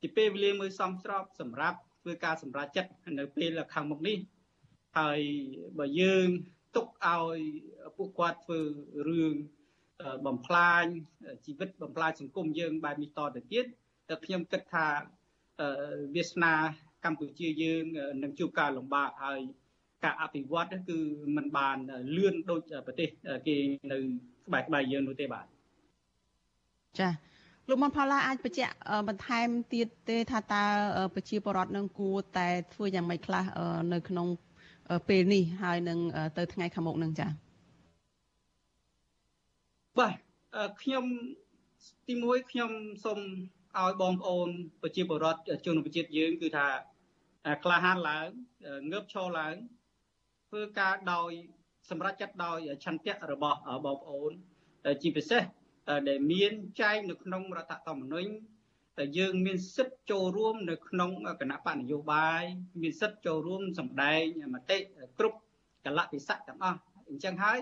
[0.00, 4.16] ជាពេលវេលាមួយសមស្របសម្រាប់ធ្វើការសម្រេចចិត្តនៅពេលខាងមុខនេះ
[4.98, 5.20] ហើយ
[5.78, 6.28] បើយើង
[6.76, 7.38] ទុកឲ្យ
[7.96, 8.60] ពួកគាត់ធ្វើ
[9.08, 9.34] រឿង
[10.26, 10.84] បំផ្លាញ
[11.46, 13.64] ជីវិតបំផ្លាញសង្គមយើងបែបនេះតទៅទៀត
[14.08, 14.86] តែខ្ញុំគិតថា
[16.14, 16.54] វាសនា
[17.04, 17.84] កម្ពុជាយើង
[18.22, 19.40] នឹងជួបការលំបាកហើយ
[20.04, 20.98] ការអភិវឌ្ឍគឺ
[21.36, 21.78] มันបាន
[22.16, 23.08] លឿនដូចប្រទេស
[23.46, 23.56] គេ
[23.92, 23.98] នៅ
[24.46, 25.46] ក្បែរក្បែរយើងនោះទេបាទ
[27.00, 27.08] ចា
[27.68, 28.74] លោកមនផល្លាអាចបញ្ជាក់
[29.08, 30.64] បន្ថែមទៀតទេថាតើ
[31.14, 33.44] ប្រជាពលរដ្ឋនឹងគួរតែធ្វើយ៉ាងម៉េចខ្លះ
[33.92, 34.26] នៅក្នុង
[35.08, 35.98] ពេលនេះហើយនឹង
[36.38, 37.28] ទៅថ្ងៃខាងមុខនឹងចា
[39.98, 40.14] បាទ
[40.82, 41.04] ខ្ញុំ
[42.08, 42.70] ទីមួយខ្ញុំ
[43.04, 43.20] សូម
[43.78, 44.48] ឲ្យបងប្អូន
[44.82, 46.66] ប្រជាពលរដ្ឋជនជាតិយើងគឺថា
[47.64, 48.28] ក្លាហានឡើង
[48.92, 49.54] ងើបឈរឡើង
[50.48, 51.30] ធ្វើការដោយ
[51.90, 54.32] សម្រាប់ចាត់ដោយឆន្ទៈរបស់បងប្អូន
[55.02, 55.42] ជាពិសេស
[56.08, 58.30] ដែលមានចែងនៅក្នុងរដ្ឋធម្មនុញ្ញ
[58.98, 62.42] តែយើងមានសិទ្ធិចូលរួមនៅក្នុងគណៈបកនយោបាយ
[62.82, 64.22] មានសិទ្ធិចូលរួមសម្ដែង
[64.54, 64.78] មតិ
[65.18, 65.38] គ្រប់
[65.86, 66.80] កលៈទេសៈទាំងអស់
[67.10, 67.58] អញ្ចឹងហើយ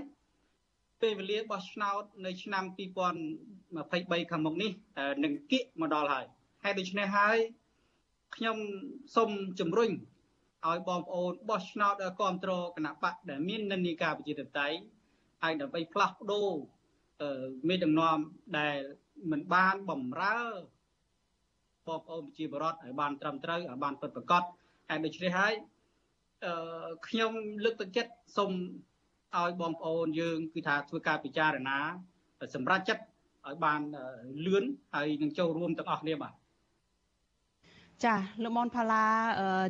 [1.00, 4.70] ពេលវេលាបោះឆ្នោតនៅឆ្នាំ2023ខាងមុខនេះ
[5.24, 6.26] នឹងគៀកមកដល់ហើយ
[6.64, 7.38] ហើយដូច្នេះហើយ
[8.36, 8.56] ខ្ញុំ
[9.16, 9.90] សូមជំរុញ
[10.68, 14.78] ឲ្យបងប្អូនបោះឆ្នោតគ្រប់គ្រងគណៈបកដែលមាននិន្នាការប្រជាធិបតេយ្យ
[15.42, 16.48] ហើយដើម្បីផ្លាស់ប្ដូរ
[17.68, 18.18] មេដឹកនាំ
[18.58, 18.78] ដែល
[19.30, 20.40] មិនបានបំរើ
[21.88, 24.42] បងប្អូនប្រជាពលរដ្ឋឲ្យបានត្រឹមត្រូវឲ្យបានពិតប្រាកដ
[24.88, 25.52] ហើយដូច្នេះហើយ
[26.44, 27.32] អឺខ្ញុំ
[27.64, 28.52] លើកទឹកចិត្តសូម
[29.38, 31.78] ឲ្យបងប្អូនយើងគឺថាធ្វើការពិចារណា
[32.54, 33.02] សម្រាប់ចិត្ត
[33.46, 33.80] ឲ្យបាន
[34.46, 34.64] លឿន
[34.94, 36.32] ហើយនឹងចូលរួមទាំងអស់គ្នាបាទ
[38.04, 39.06] ចាលោកមនផាឡា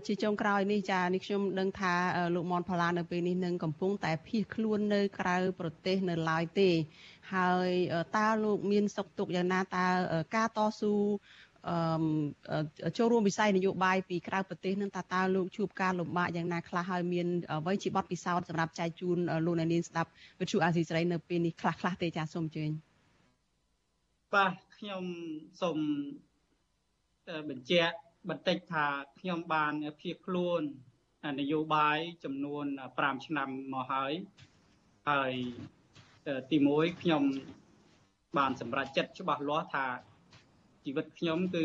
[0.06, 1.94] ជាចុងក្រោយនេះចានេះខ្ញុំដឹងថា
[2.34, 6.70] លោកមនផាឡានៅពេលនេះនឹងកំពុងតែភៀសខ្លួននៅក្រៅប្រទេសនៅឡើយទេ
[7.34, 7.70] ហើយ
[8.16, 9.86] តើលោកមានសុខទុក្ខយ៉ាងណាតើ
[10.36, 11.51] ការតស៊ូអឺ
[12.98, 22.70] ចូលរួមវិស័យនយោបាយពីក្រៅប្រទេសនឹងតើតើលោកជួបការលំបាកយ៉ាងណាខ្លះហើយមានអ្វីជាបទពិសោធន៍សម្រាប់ចែកជូនលោកអ្នកនាងស្ដាប់វិទ្យុអាស៊ីសេរីនៅពេលនេះខ្លះខ្លះទេចាសូមអញ្ជើញ
[24.34, 25.04] បាទខ្ញុំ
[25.62, 25.78] សូម
[27.50, 27.96] បញ្ជាក់
[28.28, 28.86] បន្តិចថា
[29.20, 30.62] ខ្ញុំបានភៀសខ្លួន
[31.40, 32.64] នយោបាយចំនួន
[32.96, 34.12] 5ឆ្នាំមកហើយ
[35.10, 35.32] ហើយ
[36.50, 37.22] ទី1ខ្ញុំ
[38.38, 39.86] បានសម្រេចចិត្តច្បាស់លាស់ថា
[40.84, 41.64] ជីវិតខ្ញុំគឺ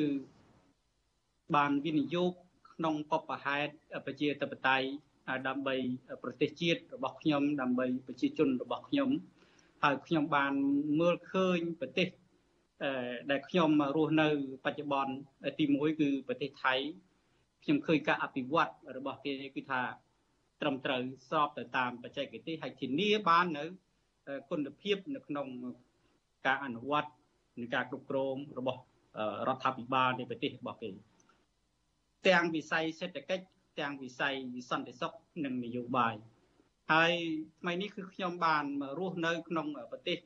[1.56, 2.32] បានវិនិយោគ
[2.74, 3.72] ក្នុងបបហេតុ
[4.06, 4.88] ប្រជាធិបតេយ្យ
[5.48, 5.76] ដើម្បី
[6.24, 9.10] ប្រទេសជាតិរបស់ខ្ញុំ ដើម្បីប្រជាជនរបស់ខ្ញុំ
[9.84, 10.54] ហើយខ្ញុំបាន
[11.00, 12.08] មើលឃើញប្រទេស
[13.32, 14.30] ដែលខ្ញុំរស់នៅ
[14.66, 15.14] បច្ចុប្បន្ន
[15.60, 16.76] ទី1គឺប្រទេសថៃ
[17.64, 19.82] ខ្ញុំឃើញការអភិវឌ្ឍរបស់គេគឺថា
[20.62, 23.64] ត្រឹមត្រូវស្របទៅតាមបច្ចេកទេសហើយធានាបាននៅ
[24.50, 25.48] គុណភាពនៅក្នុង
[26.46, 27.10] ការអនុវត្ត
[27.58, 28.82] និងការគ្រប់គ្រងរបស់
[29.48, 30.90] រដ្ឋាភិបាលនៃប្រទេសរបស់គេ
[32.28, 33.46] ទាំងវិស័យសេដ្ឋកិច្ច
[33.80, 34.34] ទាំងវិស័យ
[34.70, 35.14] សន្តិសុខ
[35.46, 36.16] និងនយោបាយ
[36.92, 37.14] ហើយ
[37.62, 38.66] ថ្មីនេះគឺខ្ញុំបាន
[39.00, 40.18] រស់នៅ ក្នុងប្រទេស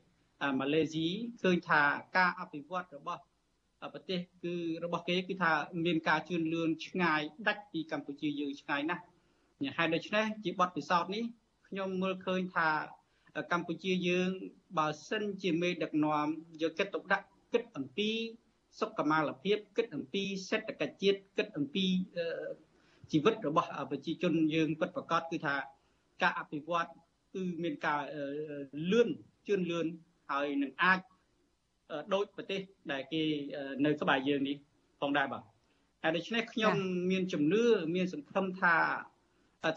[0.58, 1.08] ម៉ាឡេស៊ី
[1.42, 1.82] ឃើញថា
[2.16, 3.22] ការអភិវឌ្ឍរបស់
[3.94, 5.52] ប្រទេសគឺរបស់គេគឺថា
[5.84, 9.02] មានការជឿនលឿនឆ្ងាយដាច់ពីកម្ពុជាយើងឆ្ងាយណាស់
[9.76, 11.24] ហើយដូច្នេះជាបទពិសោធន៍នេះ
[11.68, 12.68] ខ្ញុំមើលឃើញថា
[13.52, 14.30] កម្ពុជាយើង
[14.78, 16.26] បើសិនជាមេដឹកនាំ
[16.62, 18.10] យកចិត្តទុកដាក់គិតអំពី
[18.80, 21.86] សុខមាលភាពគិតអំពីសេដ្ឋកិច្ចជាតិគិតអំពី
[23.12, 25.54] ជីវិតរបស់ប្រជាជនយើងពិតប្រាកដគឺថា
[26.22, 26.88] ការអភិវឌ្ឍ
[27.34, 28.00] គឺមានការ
[28.92, 29.08] លឿន
[29.46, 29.86] ជឿនលឿន
[30.30, 31.00] ហើយនឹងអាច
[32.14, 32.60] ដូចប្រទេស
[32.92, 33.22] ដែលគេ
[33.84, 34.56] នៅក្បែរយើងនេះ
[35.00, 35.42] ផងដែរបាទ
[36.02, 36.74] ហើយដូច្នេះខ្ញុំ
[37.10, 38.74] មានជំនឿមានសង្ឃឹមថា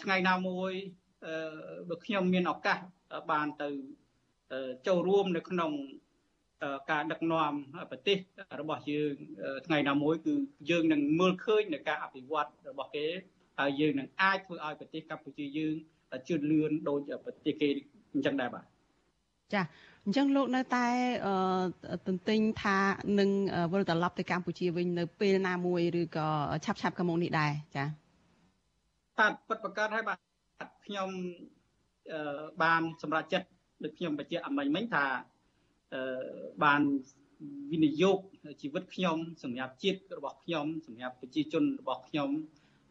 [0.04, 0.72] ថ្ងៃណាមួយ
[1.90, 2.78] បើខ្ញុំមានឱកាស
[3.32, 3.70] បានទៅ
[4.88, 5.72] ចូលរួមនៅក្នុង
[6.92, 7.54] ការដឹកនាំ
[7.92, 8.18] ប្រទេស
[8.60, 9.14] របស់យើង
[9.66, 10.34] ថ្ងៃណាមួយគឺ
[10.70, 13.08] យើងនឹងមើលឃើញនៅការអភិវឌ្ឍរបស់គេ
[13.60, 15.76] ហើយយើងនឹងអាចធ្វើឲ្យប្រទេសកម្ពុជាយើង
[16.28, 17.70] ជឿនលឿនដូចប្រទេសគេ
[18.14, 18.66] អញ្ចឹងដែរបាទ
[19.54, 19.62] ចា
[20.06, 20.88] អញ្ចឹងលោកនៅតែ
[22.08, 22.78] ទន្ទិញថា
[23.20, 23.30] នឹង
[23.72, 26.28] វិលត្រឡប់ទៅកម្ពុជាវិញនៅពេលណាមួយឬក៏
[26.66, 27.86] ឆាប់ឆាប់ខាងមុខនេះដែរចា
[29.18, 30.18] បាទពិតប្រកបហើយបាទ
[30.86, 31.10] ខ្ញុំ
[32.64, 33.48] បានសម្រេចចិត្ត
[33.84, 35.06] ដូចខ្ញុំបញ្ជាក់អមិញមិញថា
[36.64, 36.82] បាន
[37.72, 38.20] វិនិយោគ
[38.62, 42.30] ជីវិតខ្ញុំសម្រាប់ជាតិរបស់ខ្ញុំសម្រាប់ប្រជាជនរបស់ខ្ញុំ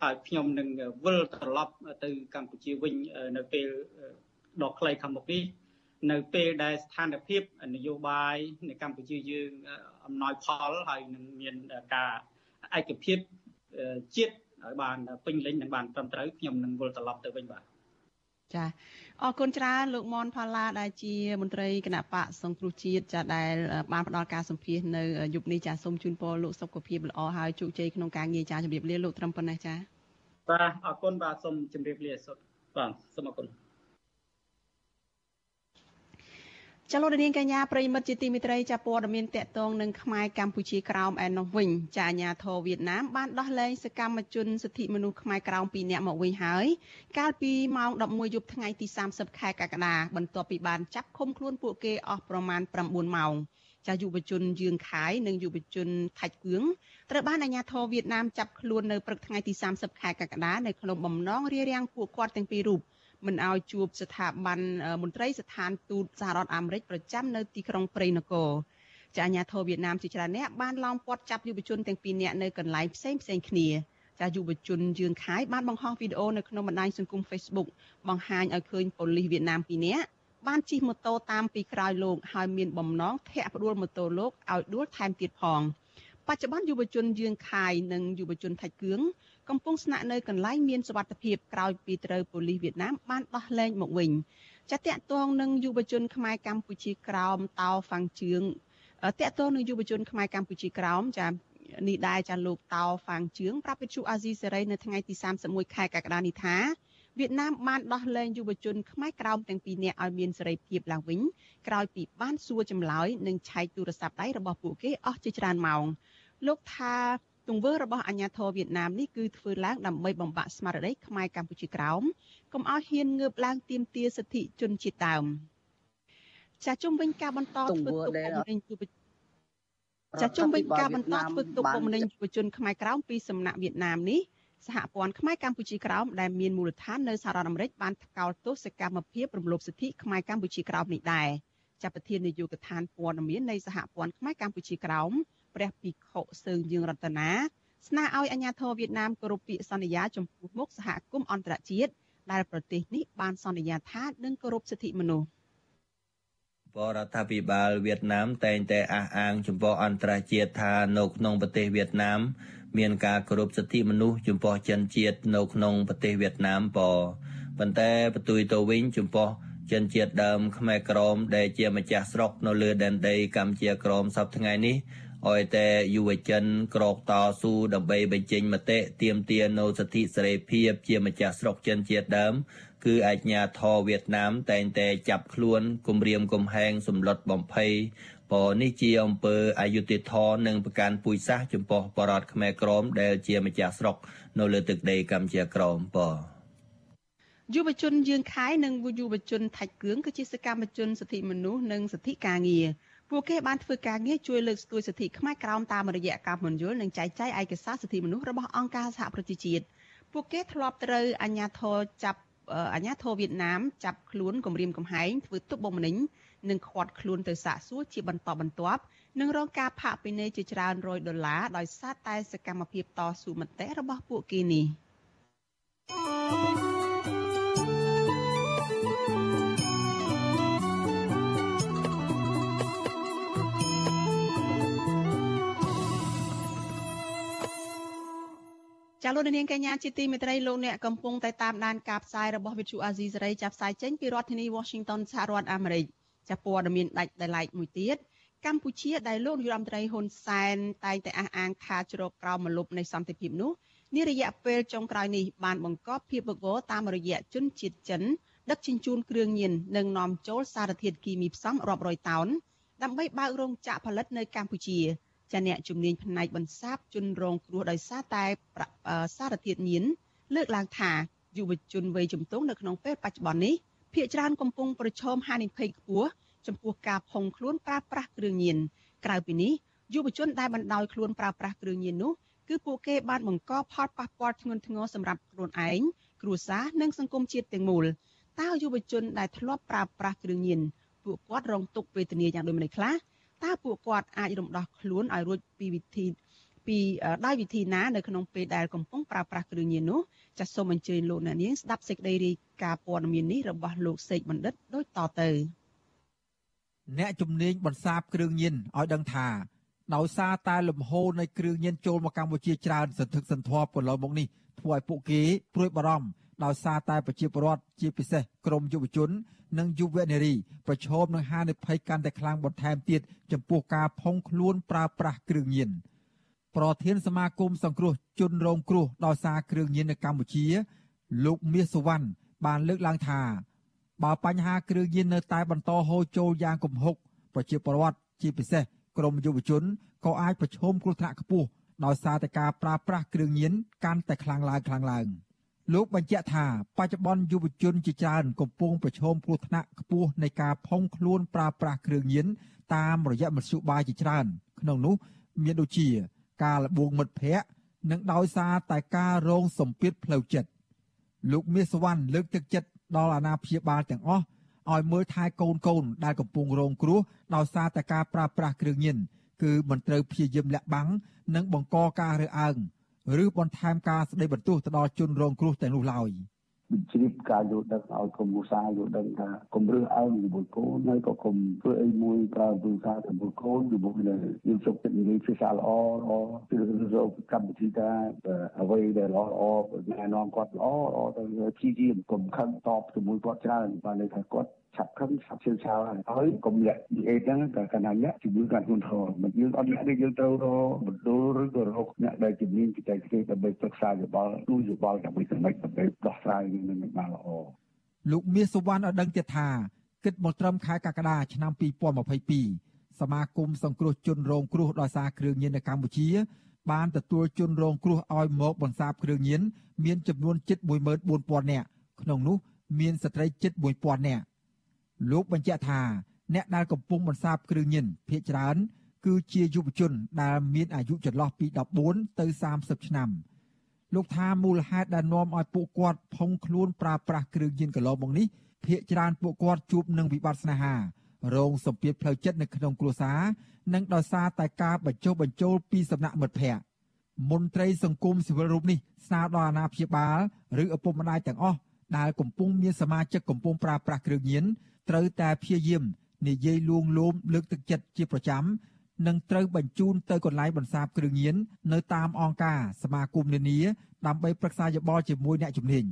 [0.02, 0.68] ហើយខ្ញុំនឹង
[1.04, 2.94] វិលត្រឡប់ទៅកម្ពុជាវិញ
[3.36, 3.68] នៅពេល
[4.62, 5.42] ដ៏ខ្លីខាងមុខនេះ
[6.12, 7.42] នៅពេលដែលស្ថានភាព
[7.74, 8.36] នយោបាយ
[8.68, 9.50] នៅកម្ពុជាយើង
[10.04, 11.56] អំណោយផលហើយនឹងមាន
[11.94, 12.12] ការ
[12.78, 13.18] ឯកភាព
[14.16, 17.62] ជាតិឲ្យបានពេញលេញនិងបានត្រឹមត្រូវខ្ញុំនឹងវិលត្រឡប់ទៅវិញបាទ
[18.54, 18.64] ចា
[19.22, 23.52] អរគុណច្រើនលោកមនផាឡាដែលជាមន្ត្រីគណៈបកសង្គ្រោះជាតិចាដែល
[23.92, 25.02] បានផ្ដល់ការសម្ភាសនៅ
[25.34, 29.74] យុគនេះចាសូមជូនពរលោកសុខភាពល្អហើយជោគជ័យក្នុងការងារចាជម្រាបលាលោកត្រឹមប៉ុណ្ណេះចា
[30.48, 32.36] បាទអរគុណបាទសូមជម្រាបលាសុខ
[32.76, 33.46] បាទសូមអរគុណ
[36.92, 46.66] ចលនានាងកញ្ញាប្រិមិត្តជាទីមិត្តរីចាព័ត៌មានតកតងនឹងខ្មែរកម្ពុជាក្រោមឯនោះវិញចាអាញាធរវៀតណាមបានដោះលែងសកម្មជនសិទ្ធិមនុស្សខ្មែរក្រោម2នាក់មកវិញហើយ
[47.18, 53.34] កាលពីម៉ោង11យប់ថ្ងៃទី30ខែកក្កដាបន្ទាប់ពីបានចាប់ឃុំខ្លួនពួកគេអស់ប្រមាណ9ម៉ោង
[53.86, 56.62] ចាយុវជនយឿងខៃនិងយុវជនថាច់គឿង
[57.10, 62.80] ត្រូវបានអាជ្ញាធរវៀតណាមចាប់ខ្លួននៅព្រឹកថ្ងៃទី30ខែកក្កដានៅក្នុងបំណងរារាំងពួកគាត់ទាំងពីររូប
[63.26, 64.60] មិនឲ្យជួបស្ថាប័ន
[65.02, 68.50] មន្ត្រីស្ថានទូតសហរដ្ឋអាមេរិកប្រចាំនៅទីក្រុងព្រៃនគរ
[69.16, 73.68] ចាអាញាធរវៀតណាមជាច្រើនអ្នកបានឡោមព័ទ្ធចាប់យុវជនទាំងពីរនាក់នៅកន្លែងផ្សេងផ្សេងគ្នា
[74.20, 77.68] ចាយុវជនយឿនខាយបានបង្ហោះវីដេអូនៅក្នុងបណ្ដាញសង្គម Facebook
[78.08, 80.06] បង្ហាញឲ្យឃើញប៉ូលីសវៀតណាម2នាក់
[80.46, 85.60] បានជិះម៉ូតូតាមពីក្រោយលោកហើយមានបំណងធាក់ផ្ដួលម៉ូតូលោកឲ្យដួលថែមទៀតផង
[86.28, 89.00] បច្ចុប្បន្នយុវជនយឿនខាយនិងយុវជនថៃគឿង
[89.50, 94.10] កំពុងស្នាក់នៅកន្លែងមានសុវត្ថិភាពក្រោយពីត្រូវប៉ូលីសវៀតណាមបានដោះលែងមកវិញ
[94.70, 98.42] ចាតកតងនឹងយុវជនខ្មែរកម្ពុជាក្រោមតោហ្វាំងជឿង
[99.20, 101.28] តកតងនឹងយុវជនខ្មែរកម្ពុជាក្រោមចា
[101.88, 106.56] នេះដែរចាលោកតោហ្វាងជឿងប្រាប់វិទ្យុអាស៊ីសេរីនៅថ្ងៃទី31ខែកក្កដានេះថា
[107.18, 111.20] វៀតណាមបានដោះលែងយុវជនខ្មែរក្រោមទាំងពីរនាក់ឲ្យមានសេរីភាពឡើងវិញ
[111.68, 115.84] ក្រោយពីបានសួរចម្លើយនិងឆែកទូរស័ព្ទដៃរបស់ពួកគេអស់ជាច្រើនម៉ោង
[116.46, 116.94] លោកថា
[117.48, 122.02] ទង្វើរបស់អាញាធរវៀតណាមនេះគឺធ្វើឡើងដើម្បីបំបាក់ស្មារតីខ្មែរកម្ពុជាក្រោម
[122.52, 125.24] កុំឲ្យហ៊ានងើបឡើងទាមទារសិទ្ធិជនជាតិដើម
[126.66, 129.00] ចាជុំវិញការបន្តធ្វើទុកបុកម្នេញយុវជន
[130.22, 134.20] ចាជុំវិញការបន្តធ្វើទុកបុកម្នេញយុវជនខ្មែរក្រោមពីសំណាក់វៀតណាមនេះ
[134.66, 141.28] សហព័ន្ធខ្មែរកម្ពុជាក្រោមដែលមានមូលដ្ឋាននៅសហរដ្ឋអាមេរិកបានថ្កោលទោសកម្មភាពរំលោភសិទ្ធិខ្មែរកម្ពុជាក្រោមនេះដែរ
[141.82, 145.12] ចាប់ប្រធាននាយកដ្ឋានព័ត៌មាននៃសហព័ន្ធខ្មែរកម្ពុជាក្រោម
[145.54, 147.30] ព្រះភិក្ខុសើងយើងរតនា
[147.88, 151.92] ស្នើឲ្យអាជ្ញាធរវៀតណាមគោរពពាក្យសន្យាចំពោះមុខសហគមន៍អន្តរជាតិ
[152.32, 155.26] ដែលប្រទេសនេះបានសន្យាថានឹងគោរពសិទ្ធិមនុស្ស
[156.76, 162.20] បរដ្ឋាភិបាលវៀតណាមតែងតែអះអាងចំពោះអន្តរជាតិថានៅក្នុងប្រទេសវៀតណាម
[162.78, 166.78] មានការគោរពសិទ្ធិមនុស្សចំពោះជនជាតិនៅក្នុងប្រទេសវៀតណាមប
[167.58, 169.28] ប៉ុន្តែបន្ទុយទៅវិញចំពោះ
[169.72, 174.76] ជនជាតិដើមខ្មែរក្រមដែលជាម្ចាស់ស្រុកនៅលើដែនដីកម្ពុជាក្រមសប្តាហ៍ថ្ងៃនេះ
[175.30, 182.34] ឲ្យតែយុវជនក្រោកតស៊ូដើម្បីបញ្ចេញមតិទាមទារនូវសិទ្ធិសេរីភាពជាម្ចាស់ស្រុកជនជាតិដើម
[182.84, 187.72] គឺអាជ្ញាធរវៀតណាមតែងតែចាប់ខ្លួនគំរាមកំហែងសម្លុតបំភ័យ
[188.30, 188.32] ព
[188.62, 193.96] នេះជាអំពើអយុត្តិធម៌និងប្រកាន់ពូជសាសន៍ចំពោះបរតខ្មែរក្រមដែលជាម្ចាស់ស្រុក
[194.38, 195.98] នៅលើទឹកដីកម្ពុជាក្រមព
[197.54, 202.66] យុវជនយើងខែនិងយុវជនថៃគឿងគឺជាសកម្មជនសិទ្ធិមនុស្សនិងសិទ្ធិការងារ
[203.10, 209.64] ពួកគេបានធ្វើការងារជួយលើកស្ទួយសិទ្ធិខ្មែរក្រោមតាមរយៈការពន្យល់និងចែកចាយឯកសារសិទ្ធិមនុស្សរបស់អង្គការសហប្រជាជាតិ
[210.12, 212.20] ពួកគេធ្លាប់ត្រូវអាជ្ញាធរចាប់
[212.74, 215.96] អាជ្ញាធរវៀតណាមចាប់ខ្លួនគំរាមកំហែងធ្វើទុកបុកម្នេញ
[216.50, 218.82] និងឃាត់ខ្លួនទៅសាកសួរជាបន្តបន្ទាប់
[219.20, 224.64] និងរងការផាកពិន័យជាច្រើនរយដុល្លារដោយសារតែសកម្មភាពតស៊ូមតិរបស់ពួកគេនេះ
[239.06, 245.84] ចាលោកនាងកញ្ញាជាទីមេត្រីលោកអ្នកកំពុងតែតាមដានការផ្សាយរបស់វិទ្យុអាស៊ីសេរីចាប់ផ្សាយចេញពីរដ្ឋធានី Washington សហរដ្ឋអាមេរិក
[246.30, 247.96] ចាព័ត៌មានដាច់ដោយឡែកមួយទៀត
[248.46, 253.50] កម្ពុជាដែលលោកនាយរដ្ឋមន្ត្រីហ៊ុនសែនតែងតែអះអាងថាជ្រកក្រោមមលុបនៃសន្តិភាពនោះ
[253.96, 258.02] នារយៈពេលចុងក្រោយនេះបានបង្កប់ភាពវឹកវរតាមរយៈជនជាតិចិន
[258.50, 262.26] ដឹកជញ្ជូនគ្រឿងញៀននិងនាំចូលសារធាតុគីមីផ្សំរាប់រយតោន
[262.82, 264.80] ដើម្បីបើករោងចក្រផលិតនៅកម្ពុជា
[265.34, 268.24] ចាអ្នកជំនាញផ្នែកបន្សាបជនរងគ្រោះដោយសារតែ
[269.16, 269.84] សារធាតុញៀន
[270.34, 270.92] លើកឡើងថា
[271.38, 273.54] យុវជនវ័យជំទង់នៅក្នុងពេលបច្ចុប្បន្ននេះ
[273.92, 276.08] ភ្នាក់ច្រើនកំពុងប្រឈមហានិភ័យខ្ពស់
[276.46, 278.56] ចំពោះការផុងខ្លួនប្រើប្រាស់គ្រឿងញៀន
[279.04, 279.52] ក្រៅពីនេះ
[279.94, 282.12] យុវជនដែលបណ្ដោយខ្លួនប្រើប្រាស់គ្រឿងញៀននោះ
[282.48, 285.80] គឺពួកគេបានបង្កផលប៉ះពាល់ធ្ងន់ធ្ងរសម្រាប់ខ្លួនឯង
[286.22, 287.84] គ្រួសារនិងសង្គមជាតិទាំងមូល
[288.40, 290.60] តើយុវជនដែលធ្លាប់ប្រើប្រាស់គ្រឿងញៀន
[291.04, 292.94] ពួកគាត់រងទុក្ខវេទនាយ៉ាងដូចម្តេចខ្លះ
[293.44, 296.06] តើពួកគាត់អាចរំដោះខ្លួនឲ្យរួចពីវិធី
[296.66, 296.78] ពី
[297.26, 300.00] ដោយវិធីណានៅក្នុងពេលដែលកំពុងប្រើប្រាស់គ្រឿងញៀននោះ
[300.38, 305.30] ចាសសូមអញ្ជើញលោកអ្នកនាងស្ដាប់សេចក្តីរាយការណ៍ព័ត៌មាននេះរបស់លោកសេកបណ្ឌិតដូចតទៅ
[306.98, 309.28] អ្នកជំនាញបន្សាបគ្រឿងញៀនឲ្យដឹងថា
[309.94, 314.26] ដោយសារតែលំហូរនៃគ្រឿងញៀនចូលមកកម្ពុជាច្រើនសន្ធឹកសន្ធាប់កន្លងមកនេះ
[314.60, 315.20] ធ្វើឲ្យពួកគេ
[315.54, 316.06] ព្រួយបារម្ភ
[316.44, 319.10] ដោយសារតែប្រជាពលរដ្ឋជាពិសេសក្រមយុវជន
[319.58, 320.34] និងយុវនារី
[320.66, 323.00] ប្រឈមនឹងហានិភ័យកាន់តែខ្លាំងបន្ថែមទៀត
[323.32, 325.70] ចំពោះការផុងខ្លួនប្រើប្រាស់គ្រឿងញៀន
[326.56, 330.44] ប្រធានសមាគមសង្គ្រោះជនរងគ្រោះដោយសារគ្រឿងញៀននៅកម្ពុជា
[331.24, 332.06] លោកមាសសវណ្ណ
[332.44, 333.20] បានលើកឡើងថា
[334.02, 336.94] បើបញ្ហាគ្រឿងញៀននៅតែបន្តហូរចូលយ៉ាងគំហុក
[337.34, 338.62] ប្រជាពលរដ្ឋជាពិសេស
[338.98, 339.62] ក្រមយុវជន
[340.04, 341.46] ក៏អាចប្រឈមគ្រោះថ្នាក់ខ្ពស់
[341.84, 343.52] ដោយសារតែការប្រើប្រាស់គ្រឿងញៀន
[343.84, 345.06] កាន់តែខ្លាំងឡើងខ្លាំងឡើង។
[345.72, 346.46] លោកបញ្ជាក់ថា
[346.78, 352.26] បច្ចុប្បន្នយុវជនជាច្រើនកំពុងប្រឈមគ្រោះថ្នាក់ខ្ពស់នៃការផុងខ្លួនប្រើប្រាស់គ្រឿងញៀន
[352.74, 354.26] តាមរយៈមធ្យោបាយជាច្រើន
[354.60, 354.94] ក្នុងនោះ
[355.44, 355.88] មានដូចជា
[356.44, 357.46] ការលបងមិត្តភ័ក្តិ
[357.90, 360.48] និងដោយសារតែការរងសម្ពាធផ្លូវចិត្ត
[361.32, 364.24] លោកមាសវណ្ណលើកទឹកចិត្តដល់អាណាព្យាបាលទាំងអស់
[364.72, 367.00] ឲ្យមើលថែកូនកូនដែលកំពុងរងគ្រោះ
[367.34, 368.96] ដោយសារតែការប្រើប្រាស់គ្រឿងញៀន
[369.42, 370.88] គឺមិនត្រូវព្យាយាមលាក់បាំង
[371.34, 372.56] និងបង្កការរើសអើង
[373.22, 376.10] ឬបន្ថែមការស្ដីបន្ទោសទៅដល់ជនរងគ្រោះទាំងនោះឡើយ។
[376.90, 386.10] ជ្រាបការយល់ដឹងឲ្យក្រុមគ្រួសារយល់ដឹងថាកុំរើសអើងជាមួយកូនហើយក៏កុំធ្វើអីមួយប្រើគ្រួសារជាមួយកូនជាមួយនឹងយើងជោគចិត្តនិយាយភាសាល្អល្អ
[386.50, 386.56] គឺ
[386.94, 387.98] រកកម្មវិធីការ
[388.60, 389.42] អ្វីដែលល្អល្អ
[389.92, 391.22] ណែនាំគាត់ល្អល្អទៅ
[391.56, 395.78] ព្យាយាមកុំខឹងតបជាមួយគាត់ច្រើនបានន័យថាគាត់ ឆាប់ខឹងឆាប់ជឿឆាវ
[396.14, 407.28] ហើយកុំលាក់និយាយហ្នឹងតែកណ្ដាលលាក់ជំងឺកាន់ខ្លួនធរមិនយើងអត់លាក់ទេយើងត្រូវរកបណ្ដុលឬក៏រកអ្នកដែលជំនាញបច្ចេកទេសដើម្បីប្រឹក្សាយោបល់ទូយោបល់ដើម្បីសម្រេចដើម្បីដោះស្រាយនឹងបានល្អ
[408.12, 409.48] លោកមាសសុវណ្ណឲ្យដឹងទៀតថា
[410.04, 411.52] គិតមកត្រឹមខែកក្កដាឆ្នាំ
[412.26, 416.08] 2022សមាគមសង្គ្រោះជនរងគ្រោះដោយសារគ្រឿងញៀននៅកម្ពុជា
[416.70, 419.40] បានទទួលជនរងគ្រោះឲ្យមកបន្សាបគ្រឿងញៀន
[419.84, 420.58] មានចំនួនជិត
[421.04, 421.66] 14000នាក់
[422.02, 422.36] ក្នុងនោះ
[422.80, 424.22] មានស្ត្រីជិត1000នាក់
[425.10, 425.80] លោកបញ្ជាក់ថា
[426.34, 428.56] អ្នកដែលកំពុងបន្សាបគ្រឿងញៀនភ ieck ច្រើន
[429.06, 431.46] គឺជាយុវជនដែលមានអាយុចន្លោះពី
[431.82, 432.26] 14ទៅ
[432.56, 433.08] 30ឆ្នាំ
[433.94, 438.26] លោកថាមូលហេតុដែលនាំឲ្យពួកគាត់ផុងខ្លួនប្រើប្រាស់គ្រឿងញៀនកន្លងមកនេះ
[438.64, 440.74] ភ ieck ច្រើនពួកគាត់ជួបនឹងវិបត្តិស្នេហា
[441.34, 443.20] រងសម្ពាធផ្លូវចិត្តនៅក្នុងគ្រួសារ
[443.74, 446.62] និងដោយសារតែការបញ្ចុះបញ្ចូលពីសំណាក់មិត្តភ័ក្តិ
[447.30, 450.18] មន្ត្រីសង្គមស៊ីវិលរូបនេះស្នើដល់អាណាព្យាបាល
[450.62, 451.58] ឬឪពុកម្ដាយទាំងអស់
[451.96, 454.44] ដែលកំពុងមានសមាជិកកំពុងប្រើប្រាស់គ្រឿងញៀន
[454.88, 455.82] ត្រូវតែព្យាយាម
[456.28, 458.44] និយាយលួងលោមលើកទឹកចិត្តជាប្រចាំ
[459.06, 461.34] និងត្រូវបញ្ជូនទៅកន្លែងបន្សាបគ្រឿងញៀន
[461.72, 463.58] នៅតាមអង្គការសមាគមនានា
[464.06, 465.84] ដើម្បីប្រឹក្សាយោបល់ជាមួយអ្នកជំនាញ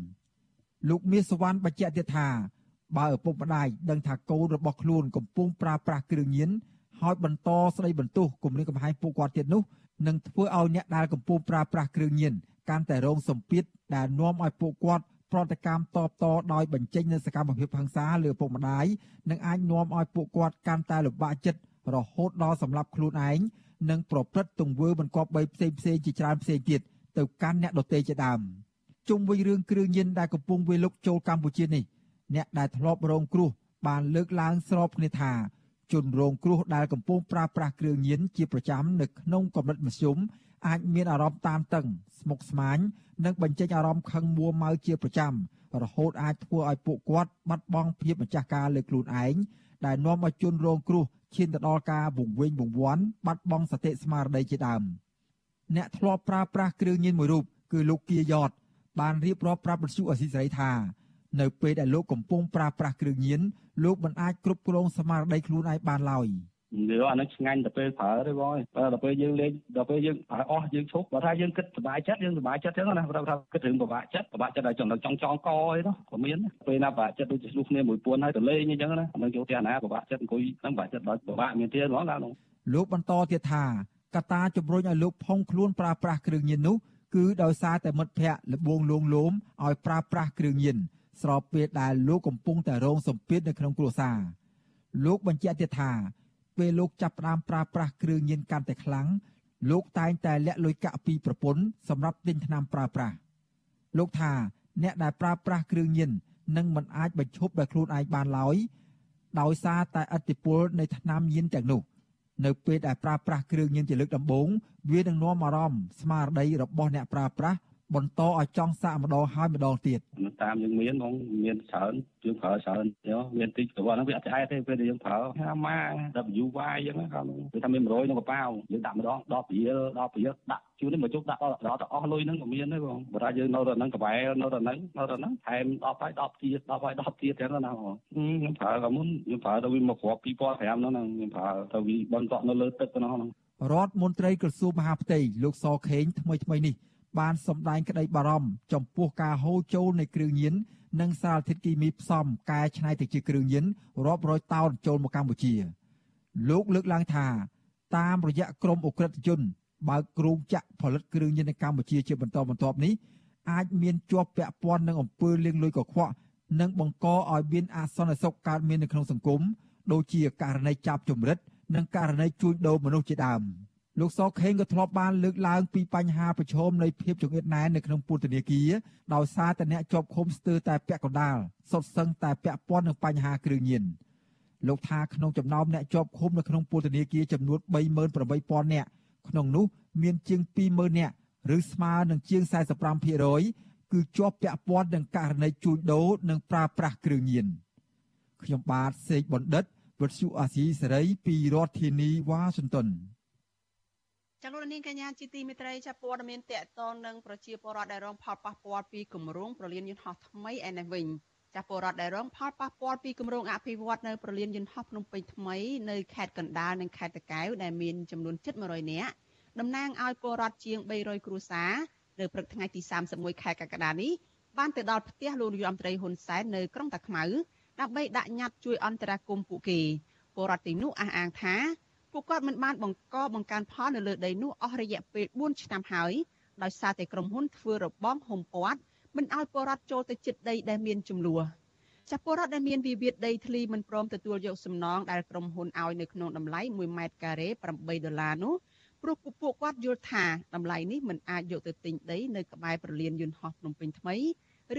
[0.88, 2.28] លោកមាសសវណ្ណបញ្ជាក់ទៀតថា
[2.96, 6.50] បើឪពុកម្ដាយដឹងថាកូនរបស់ខ្លួនកំពុងប្រើប្រាស់គ្រឿងញៀន
[7.00, 9.62] ហើយបន្តស្ដីបន្ទោសគំរាមកំហែងពួកគាត់ទៀតនោះ
[10.07, 12.33] នឹងធ្វើឲ្យអ្នកដែលកំពុងប្រើប្រាស់គ្រឿងញៀន
[12.70, 18.87] កាន់តែរងសម្ពាធដែលនាំឲ្យពួកគាត់ ប្រតិកម្មតបតដោយបញ្ចេញនូវសកម្មភាពហិង្សាលើពុកម្ដាយ
[19.31, 21.61] និងអាចនាំឲ្យពួកគាត់កាន់តែលំបាកចិត្ត
[21.95, 23.38] រហូតដល់សម្លាប់ខ្លួនឯង
[23.90, 26.81] និងប្រព្រឹត្តទង្វើមិនគប្បីផ្សេងផ្សេងជាច្រើនផ្សេងទៀត
[27.18, 28.40] ទៅកាន់អ្នកដទៃជាដើម
[29.09, 31.85] ជុំវិញរឿងគ្រឿងញៀនដែលកំពុងវាយលុកចូលកម្ពុជានេះ
[32.35, 33.51] អ្នកដែលធ្លាប់រងគ្រោះ
[33.87, 35.33] បានលើកឡើងស្របគ្នាថា
[35.92, 40.16] ជនរងគ្រោះដែលកំពុងប្រើប្រាស់គ្រឿងញៀនជាប្រចាំនៅក្នុងកម្រិតមធ្យម
[40.66, 41.87] អាចមានអារម្មណ៍តានតឹង
[42.20, 42.79] ស្មុគស្មាញ
[43.25, 45.33] និងបញ្ចេញអារម្មណ៍ខឹងមួម៉ៅជាប្រចាំ
[45.83, 49.35] រហូតអាចធ្វើឲ្យពួកគាត់បាត់បង់ភាពម្ចាស់ការលើខ្លួនឯង
[49.87, 54.83] ដែលនាំឲ្យជនរងគ្រោះឈានទៅដល់ការវង្វេងវង្វាន់បាត់បង់សតិស្មារតីជាដើម
[55.77, 58.51] អ្នកធ្លាប់ប្រើប្រាស់គ្រឿងញៀនមួយរូបគឺលោកគៀយ៉ត
[59.01, 60.70] បានរៀបរាប់ប្រាប់បទសុអសីសេរីថា
[61.40, 63.40] នៅពេលដែលលោកកំពុងប្រើប្រាស់គ្រឿងញៀន
[63.85, 66.29] លោកមិនអាចគ្រប់គ្រងស្មារតីខ្លួនឯងបានឡើយ។
[66.79, 68.55] និយាយអានឹងឆ្ងាញ់ទៅពេលប្រើទេបង
[68.93, 82.33] ដល់ពេលយើងលេងដល់ពេលយើងប្រើអស់យើងឈប់បើថាយើងគិតសុបាយចិត្តយើងសុបាយចិត្តចឹងណាព្រោះថាគិតរឿងពិបាកចិត្តពិបាកចិត្តដល់ចំណុចចង់ចង់កអីនោះក៏មានពេលណាពិបាកចិត្តដូចជាឆ្លុះគ្នាមួយពួនហើយទៅលេងអញ្ចឹងណានឹងយកផ្ទះណាពិបាកចិត្តអង្គុយនឹងពិបាកចិត្តដល់ពិបាកមានទៀតហ្មងដល់នោះ
[82.75, 83.65] លោកបន្តទៀតថា
[84.17, 86.77] កត្តាជំរុញឲ្យលោកផុងខ្លួនប្រើប្រាស់គ្រឿងញៀននោះ
[87.15, 89.33] គឺដោយសារតែមិត្តភ័ក្តិលបងលងលោម
[89.65, 90.77] ឲ្យប្រើប្រាស់គ្រឿងញៀន
[91.23, 94.19] ស្របពេលដែលលោកកំពុងតែរងសម្ពាធនៅក្នុងគ្រួសារ
[95.05, 95.91] លោកបញ្ជាក់ទៀតថា
[96.59, 99.07] ពេលលោកចាប់ផ្ដើមប្រើប្រាស់គ្រឿងញៀនកាន់តែខ្លាំង
[99.71, 103.15] លោកតែងតែលាក់លុយកាក់ពីប្រពន្ធសម្រាប់ទិញថ្នាំប្រើប្រាស់
[103.99, 104.33] លោកថា
[104.83, 106.11] អ្នកដែលប្រើប្រាស់គ្រឿងញៀន
[106.57, 108.57] នឹងមិនអាចបញ្ឈប់ដោយខ្លួនឯងបានឡើយ
[109.41, 111.83] ដោយសារតែឥទ្ធិពលនៃថ្នាំញៀនទាំងនោះ
[112.45, 114.49] នៅពេលដែលប្រើប្រាស់គ្រឿងញៀនជាលើកដំបូង
[114.93, 117.59] វានឹងនាំអារម្មណ៍ស្មារតីរបស់អ្នកប្រើប្រាស់
[117.94, 120.00] បន្តឲ្យចង់សាកម្ដងហើយម្ដងទៀត
[120.42, 121.92] តាមយើងមានហ្មងមានច្រើន
[122.24, 125.78] យើងប្រើច្រើនយោមានតិចទៅហ្នឹងវាអត់ឆ្អែតទេពេលដែលយើងប្រើហាម៉ា
[126.42, 143.12] WY អញ្ចឹងគាត់គឺថាមាន100ក្នុងកប៉ាវយើងដាក់ម្ដង10រៀល10រៀលដាក់ជួននេះមកជុកដាក់ដល់ដល់ទៅអស់លុយហ្នឹងក៏មានដែរបងបើថាយើងនៅទៅហ្នឹងកបែនៅទៅហ្នឹងនៅទៅហ្នឹងថែម10ហើយ10ទៀត10ហើយ10ទៀតចឹងណាបងខ្ញុំប្រើក៏មុនខ្ញុំប្រើទៅវាមកគ្រាប់2005ហ្នឹងខ្ញុំប្រើទៅវាបន្តនៅលើទឹកហ្នឹង
[143.72, 146.74] រដ្ឋមន្ត្រីក្រសួងមហាផ្ទៃលោកសខេងថ្មីថ្មីនេះ
[147.18, 150.55] បានសម្ដែងក្តីបារម្ភចំពោះការហូរចូលនៃគ្រឿងញៀន
[151.01, 153.64] និងសារធាតុគីមីផ្សំកែច្នៃទៅជាគ្រឿងញៀន
[154.07, 155.55] រាប់រយតោនចូលមកកម្ពុជា
[156.48, 157.27] លោកលើកឡើងថា
[157.96, 159.40] តាមរយៈក្រមអ ுக ្រិតជន
[159.89, 162.93] បើកគ្រោងចាក់ផលិតគ្រឿងញៀននៅកម្ពុជាជាបន្តបន្ទាប់នេះ
[163.51, 166.12] អាចមានជាប់ពាក់ព័ន្ធនឹងអំពើលាងលុយកខ្វក់
[166.61, 169.41] និងបង្កឲ្យមានអសន្តិសុខកើតមាននៅក្នុងសង្គម
[169.93, 171.39] ដូចជាករណីចាប់ជំរិត
[171.74, 173.43] និងករណីជួញដូរមនុស្សជាដើម។
[174.01, 178.70] លោកសខេងក៏ធ្លាប់បានលើកឡើងពីបញ្ហាប្រឈមនៃភាពចង្អៀតណែននៅក្នុងពន្ធនាគារ
[179.14, 181.36] ដោយសារតែអ្នកជាប់ឃុំស្ទើរតែពាក់កណ្ដាល
[181.70, 183.82] សុទ្ធសឹងតែពាក់ព័ន្ធនឹងបញ្ហាគ្រឿងញៀន
[184.68, 187.59] លោកថាក្នុងចំណោមអ្នកជាប់ឃុំនៅក្នុងពន្ធនាគារចំនួន
[188.16, 188.88] 38000នាក់
[189.28, 189.64] ក្នុងនោះ
[190.03, 190.40] មានជាង
[190.70, 191.14] 20000នាក់
[191.57, 192.43] ឬស្មើនឹងជាង
[193.18, 197.47] 45%គឺជាប់ពាក់ព័ន្ធនឹងករណីជួញដូរនិងប្រើប្រាស់គ្រឿងញៀន
[198.43, 199.64] ខ្ញុំបាទសេកបណ្ឌិត
[200.01, 202.88] វុទ្ធុអាស៊ីសេរីពីរដ្ឋធានីវ៉ាស៊ីនតោន
[204.45, 211.07] ចលនានកញ្ញាជាទីមេត្រីចាប់ព័ត៌មានតកតងនឹងប្រជាពលរដ្ឋដែលរងផលប៉ះពាល់ពីគម្រោងប្រលានយន្តហោះថ្មីឯនេះវិញ
[211.55, 215.57] ចាប់ពលរដ្ឋដែលរងផលប៉ះពាល់ពីគម្រោងអភិវឌ្ឍនៅប្រលានយន្តហោះភ្នំពេញថ្មី
[215.90, 219.12] នៅខេត្តកណ្ដាលនិងខេត្តតាកែវដែលមានចំនួនជិត100នាក់
[219.61, 221.72] តំណាងឲ្យពលរដ្ឋជាង300គ្រួសារ
[222.20, 222.80] នៅព្រឹកថ្ងៃទី
[223.12, 224.12] 31ខែកក្កដានេះ
[224.59, 227.24] បានទៅដល់ផ្ទះលោកនាយរដ្ឋមន្ត្រីហ៊ុនសែននៅក្រុងតាខ្មៅ
[227.80, 229.80] ដើម្បីដាក់ញត្តិជួយអន្តរាគមន៍ពួកគេ
[230.34, 231.57] ពលរដ្ឋទីនោះអះអាងថា
[232.13, 236.13] ពួកគាត់មិនបានបង្កបង្កើនផលនៅលើដីនោះអស់រយៈពេល4ឆ្នាំហើយ
[236.63, 238.79] ដោយសារតែក្រុមហ៊ុនធ្វើរបងហុំព័ទ្ធ
[239.17, 241.43] មិនឲ្យពលរដ្ឋចូលទៅជិតដីដែលមានចំនួន
[242.11, 248.55] ចាពលរដ្ឋដែលមានវិវាទដីធ្លីមិនព្រមទទួលយកសំណងដែលក្រុមហ៊ុនឲ្យនៅក្នុងតម្លៃ1ម៉ែត្រការ៉េ8ដុល្លារនោះ
[249.03, 254.17] ព្រោះពួកគាត់យល់ថាតម្លៃនេះមិនអាចយកទៅទិញដីនៅក្បែរប្រលានយន្តហោះភ្នំពេញថ្មី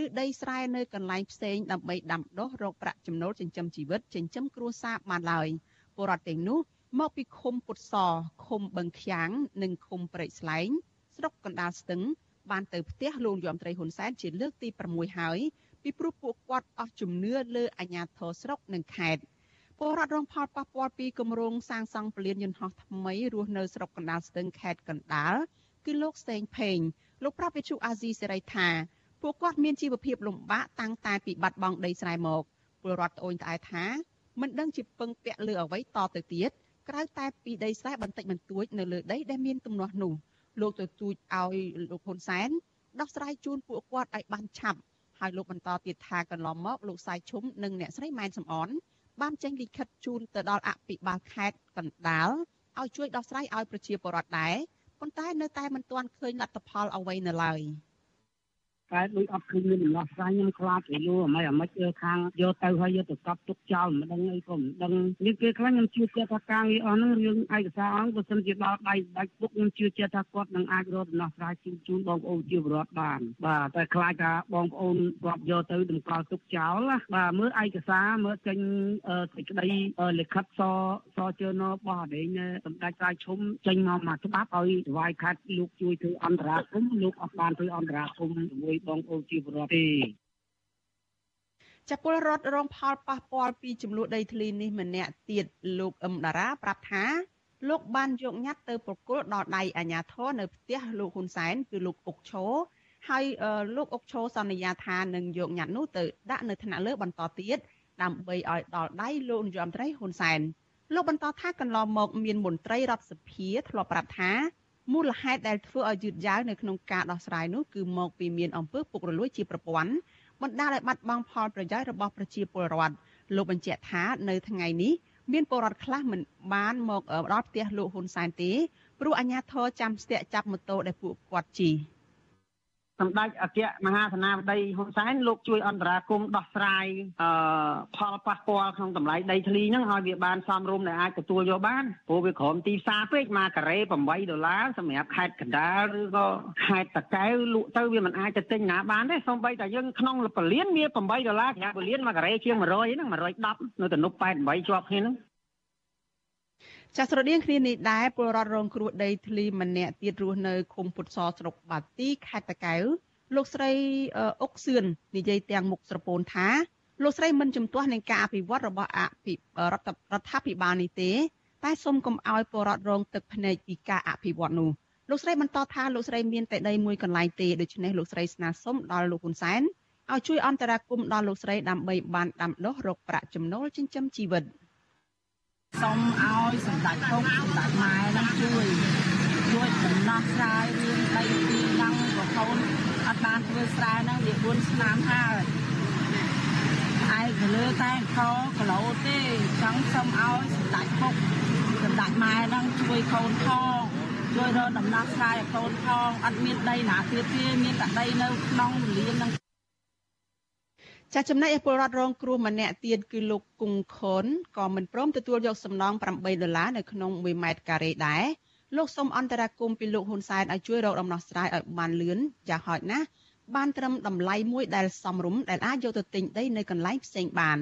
[0.02, 5.48] ឬដីស្រែនៅកន្លែងផ្សេងដើម្បីដាំដុះរកប្រាក់ចំណូលចិញ្ចឹមជីវិតចិញ្ចឹមគ្រួសារបានឡើយ
[5.96, 6.60] ពលរដ្ឋទាំងនោះ
[7.00, 7.94] មកពីឃុំពុតស
[8.46, 9.30] ឃុំបឹងខ្យាង
[9.64, 10.70] និងឃុំព្រែកស្លែង
[11.16, 12.02] ស្រុកកណ្ដាលស្ទឹង
[12.52, 15.40] បានទៅផ្ទះលោកយមត្រីហ៊ុនសែនជាលើកទី6ហើយ
[15.84, 19.22] ពីព្រោះពួកគាត់អស់ជំនឿលើអាជ្ញាធរស្រុកនិងខេត្ត
[19.80, 25.36] ពលរដ្ឋរងផលប៉ះពាល់ពីគម្រោងសាងសង់ពលានយន្តហោះថ្មីរស់នៅស្រុកកណ្ដាលស្ទឹងខេត្តកណ្ដាល
[25.86, 26.78] គឺលោកសេងផេង
[27.24, 28.68] លោកប្រាប់វិទ្យុអាស៊ីសេរីថា
[29.22, 32.44] ពួកគាត់មានជីវភាពលំបាកតាំងតែពីបាត់បង់ដីស្រែមក
[32.82, 33.86] ពលរដ្ឋត្អូញត្អែថា
[34.42, 36.52] មិនដឹងជាពឹងពាក់លើអ្វីតទៅទៀត
[36.90, 40.14] ក្រៅតែពីដីស្រែបន្តិចបន្តួចនៅលើដីដែលមានទំនាស់នោះ
[40.62, 41.56] លោកទទូចឲ្យ
[41.90, 42.50] លោកហ៊ុនសែន
[43.00, 44.80] ដោះស្រាយជូនពួកគាត់ឲ្យបានឆាប់
[45.20, 48.70] ហើយលោកបន្តទៀតថាកន្លងមកលោកសាយឈុំនិងអ្នកស្រីម៉ែនសំអន
[49.22, 52.30] បានចេញលិខិតជូនទៅដល់អភិបាលខេត្តកណ្ដាល
[52.80, 54.56] ឲ្យជួយដោះស្រាយឲ្យប្រជាពលរដ្ឋដែរ
[55.00, 57.62] ប៉ុន្តែនៅតែមិនទាន់ឃើញលទ្ធផលអ្វីនៅឡើយ។
[58.94, 64.94] តែដូចអត់ឃើញមានដំណោះស្រាយខ្ញុំខ្លាចគេយល់អ្មេអាម៉េចធ្វើខាងយកទៅហើយយកទៅកប់ទុកចោលមិនដឹងអីក៏មិនដឹង
[65.26, 76.80] នេះគេខ្លាចខ្ញុំជឿចិត្តថាការងារអស់ហ្នឹងរឿងឯកសារអង្គបើសិនជាដល់ដៃដាច់ពុកខ្ញុំជឿចិត្តថាគាត់នឹងអាចរកដំណោះស្រាយជូនជូនបងប្អូនជាពលរដ្ឋបានបាទតែខ្លាចថាបងប្អូនគាត់យកទៅតម្កល់ទុកចោល
[77.16, 78.58] បាទមើលឯកសារមើលចេញ
[79.36, 79.70] សេចក្តី
[80.20, 80.62] លិខិតស
[81.16, 82.28] សជើណរបស់អដែង
[82.66, 89.88] សម្ដេចរាជឈុំចេញមកមកច្បាប់ឲ្យស្វាយខាត់លោកជួយធ្វើអន្តរាគមលោកអត់បានធ្វើអន្តរាគមជាមួយបងប្អូនជាពលរដ្ឋទេ
[91.90, 95.46] ចាពលរដ្ឋរងផលប៉ះពាល់ពីចំនួនដីធ្លីនេះម្នាក់ទៀត
[95.80, 97.04] លោកអឹមតារាប្រាប់ថា
[97.70, 102.46] លោកបានយកញត្តិទៅប្រគល់ដល់ដៃអាជ្ញាធរនៅផ្ទះលោកហ៊ុនសែនគឺលោកអុកឈោ
[103.10, 103.26] ហើយ
[103.76, 107.58] លោកអុកឈោសន្យាថានឹងយកញត្តិនោះទៅដាក់នៅថ្នាក់លើបន្តទៀត
[108.02, 110.40] ដើម្បីឲ្យដល់ដៃលោកនាយរដ្ឋមន្ត្រីហ៊ុនសែន
[110.94, 114.32] លោកបន្តថាកន្លងមកមានមន្ត្រីរដ្ឋសភាធ្លាប់ប្រាប់ថា
[114.92, 119.94] មូលហេតុដែលធ្វើឲ្យយឺតយ៉ាវនៅក្នុងការដោះស្រាយនោះគឺមកពីមានអំពើពុករលួយជាប្រព័ន្ធ
[120.42, 122.96] បណ្ដាលឲ្យបាត់បង់ផលប្រយោជន៍របស់ប្រជាពលរដ្ឋ
[123.36, 124.94] លោកបញ្ជាក់ថានៅថ្ងៃនេះ
[125.34, 126.22] មានពលរដ្ឋខ្លះមិន
[126.54, 127.02] បានមក
[127.34, 128.52] ដល់ផ្ទះលោកហ៊ុនសែនទេ
[129.00, 131.74] ព្រោះអាជ្ញាធរចាំស្ទាក់ចាប់ម៉ូតូដែលពួកគាត់ជិះ
[133.02, 136.86] សម្ដេចអគ្គមហាសេនាបតីហ៊ុនសែនលោកជួយអន្តរាគមន៍ដោះស្រាយ
[137.22, 137.30] អឺ
[137.98, 143.92] ផលប៉ះពាល់ក្នុងតម្លៃដីធ្លីហ្នឹងឲ្យវាបានសមរម្យដែលអាចទទួលយកបានព្រោះវាក្រោមទីផ្សារពេកមួយការ៉េ8
[144.32, 146.28] ដុល្លារសម្រាប់ខេត្តកណ្ដាលឬក៏
[146.66, 153.10] ខេត្តតាកែវលក់ទៅវាមិនអាចទៅទិញណាបានទេសូម្បីតែយើងក្នុងពលានវា8ដុល្លារប្រាក់ពលានមួយការ៉េជាង100ហ្នឹង
[153.44, 155.16] 110នៅទំនប់88ជាប់គ្នាហ្នឹង
[156.98, 162.84] ចាស់ស្រដៀងគ្នានេះដែរពលរដ្ឋរងគ្រោះដីធ្លីម្នាក់ទៀតរស់នៅឃុំពុតសស្រុកបាទីខេត្តតាកែវ
[163.36, 163.72] លោកស្រី
[164.42, 164.84] អុកសឿន
[165.18, 166.48] និយាយទាំងមុខស្រពោនថា
[167.04, 171.12] លោកស្រីមិនជំទាស់នឹងការអភិវឌ្ឍរបស់អភិរដ្ឋរដ្ឋាភិបាលនេះទេ
[171.64, 174.70] តែសូមកុំឲ្យពលរដ្ឋរងទឹកភ្នែកពីការអភិវឌ្ឍនោះ
[175.10, 179.62] លោកស្រីបន្តថាលោកស្រីមានតែដីមួយកន្លែងទេដូច្នេះលោកស្រីស្នើសុំដល់លោកហ៊ុនសែន
[180.12, 184.44] ឲ្យជួយអន្តរាគមន៍ដល់លោកស្រីដើម្បីបានដាំដុះរកប្រាក់ចំណូលចិញ្ចឹមជីវិត។
[185.82, 188.66] សូមឲ្យសម្ដេចពុកសម្ដេចម៉ែនឹងជួយ
[189.52, 192.58] ជួយដំណោះស្រាយរឿងដីទីហ្នឹងប្រកូន
[193.08, 195.42] អត់បានធ្វើស្រែហ្នឹងវា4ឆ្នាំហើយ
[197.18, 198.18] ឯងក៏លើតែខ
[198.58, 199.20] គីឡូទេ
[199.62, 201.14] ចង់សូមឲ្យសម្ដេចពុក
[201.84, 203.48] សម្ដេចម៉ែនឹងជួយកូនផ
[203.80, 203.82] ង
[204.36, 209.43] ជួយរកដំណោះស្រាយឲ្យកូនផងអត់មានដីណាទៀតទេមានតែដីនៅក្នុងលៀនហ្នឹង
[211.16, 214.26] ចាស់ចំណែកឯពលរដ្ឋរងគ្រោះម្នាក់ទៀតគឺលោកគង់ខុន
[214.58, 218.24] ក៏មិនព្រមទទួលយកសំណង8ដុល្លារនៅក្នុង1ម៉ែត្រការ៉េដែរ
[218.78, 223.06] លោកសូមអន្តរាគមពីលោកហ៊ុនសែនឲ្យជួយរកដំណោះស្រាយឲ្យបានលឿនយ៉ាងហោចណាស់
[223.56, 227.58] បានត្រឹមតម្លៃមួយដែលសមរម្យដែលអាចយកទៅទិញដីនៅកន្លែងផ្សេងបាន